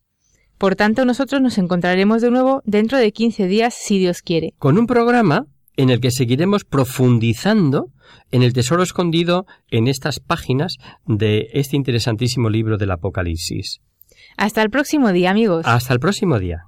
Por 0.61 0.75
tanto, 0.75 1.05
nosotros 1.05 1.41
nos 1.41 1.57
encontraremos 1.57 2.21
de 2.21 2.29
nuevo 2.29 2.61
dentro 2.65 2.99
de 2.99 3.11
15 3.11 3.47
días, 3.47 3.73
si 3.73 3.97
Dios 3.97 4.21
quiere. 4.21 4.53
Con 4.59 4.77
un 4.77 4.85
programa 4.85 5.47
en 5.75 5.89
el 5.89 5.99
que 5.99 6.11
seguiremos 6.11 6.65
profundizando 6.65 7.87
en 8.29 8.43
el 8.43 8.53
tesoro 8.53 8.83
escondido 8.83 9.47
en 9.71 9.87
estas 9.87 10.19
páginas 10.19 10.77
de 11.07 11.47
este 11.53 11.77
interesantísimo 11.77 12.51
libro 12.51 12.77
del 12.77 12.91
Apocalipsis. 12.91 13.81
Hasta 14.37 14.61
el 14.61 14.69
próximo 14.69 15.11
día, 15.11 15.31
amigos. 15.31 15.65
Hasta 15.65 15.95
el 15.95 15.99
próximo 15.99 16.37
día. 16.37 16.67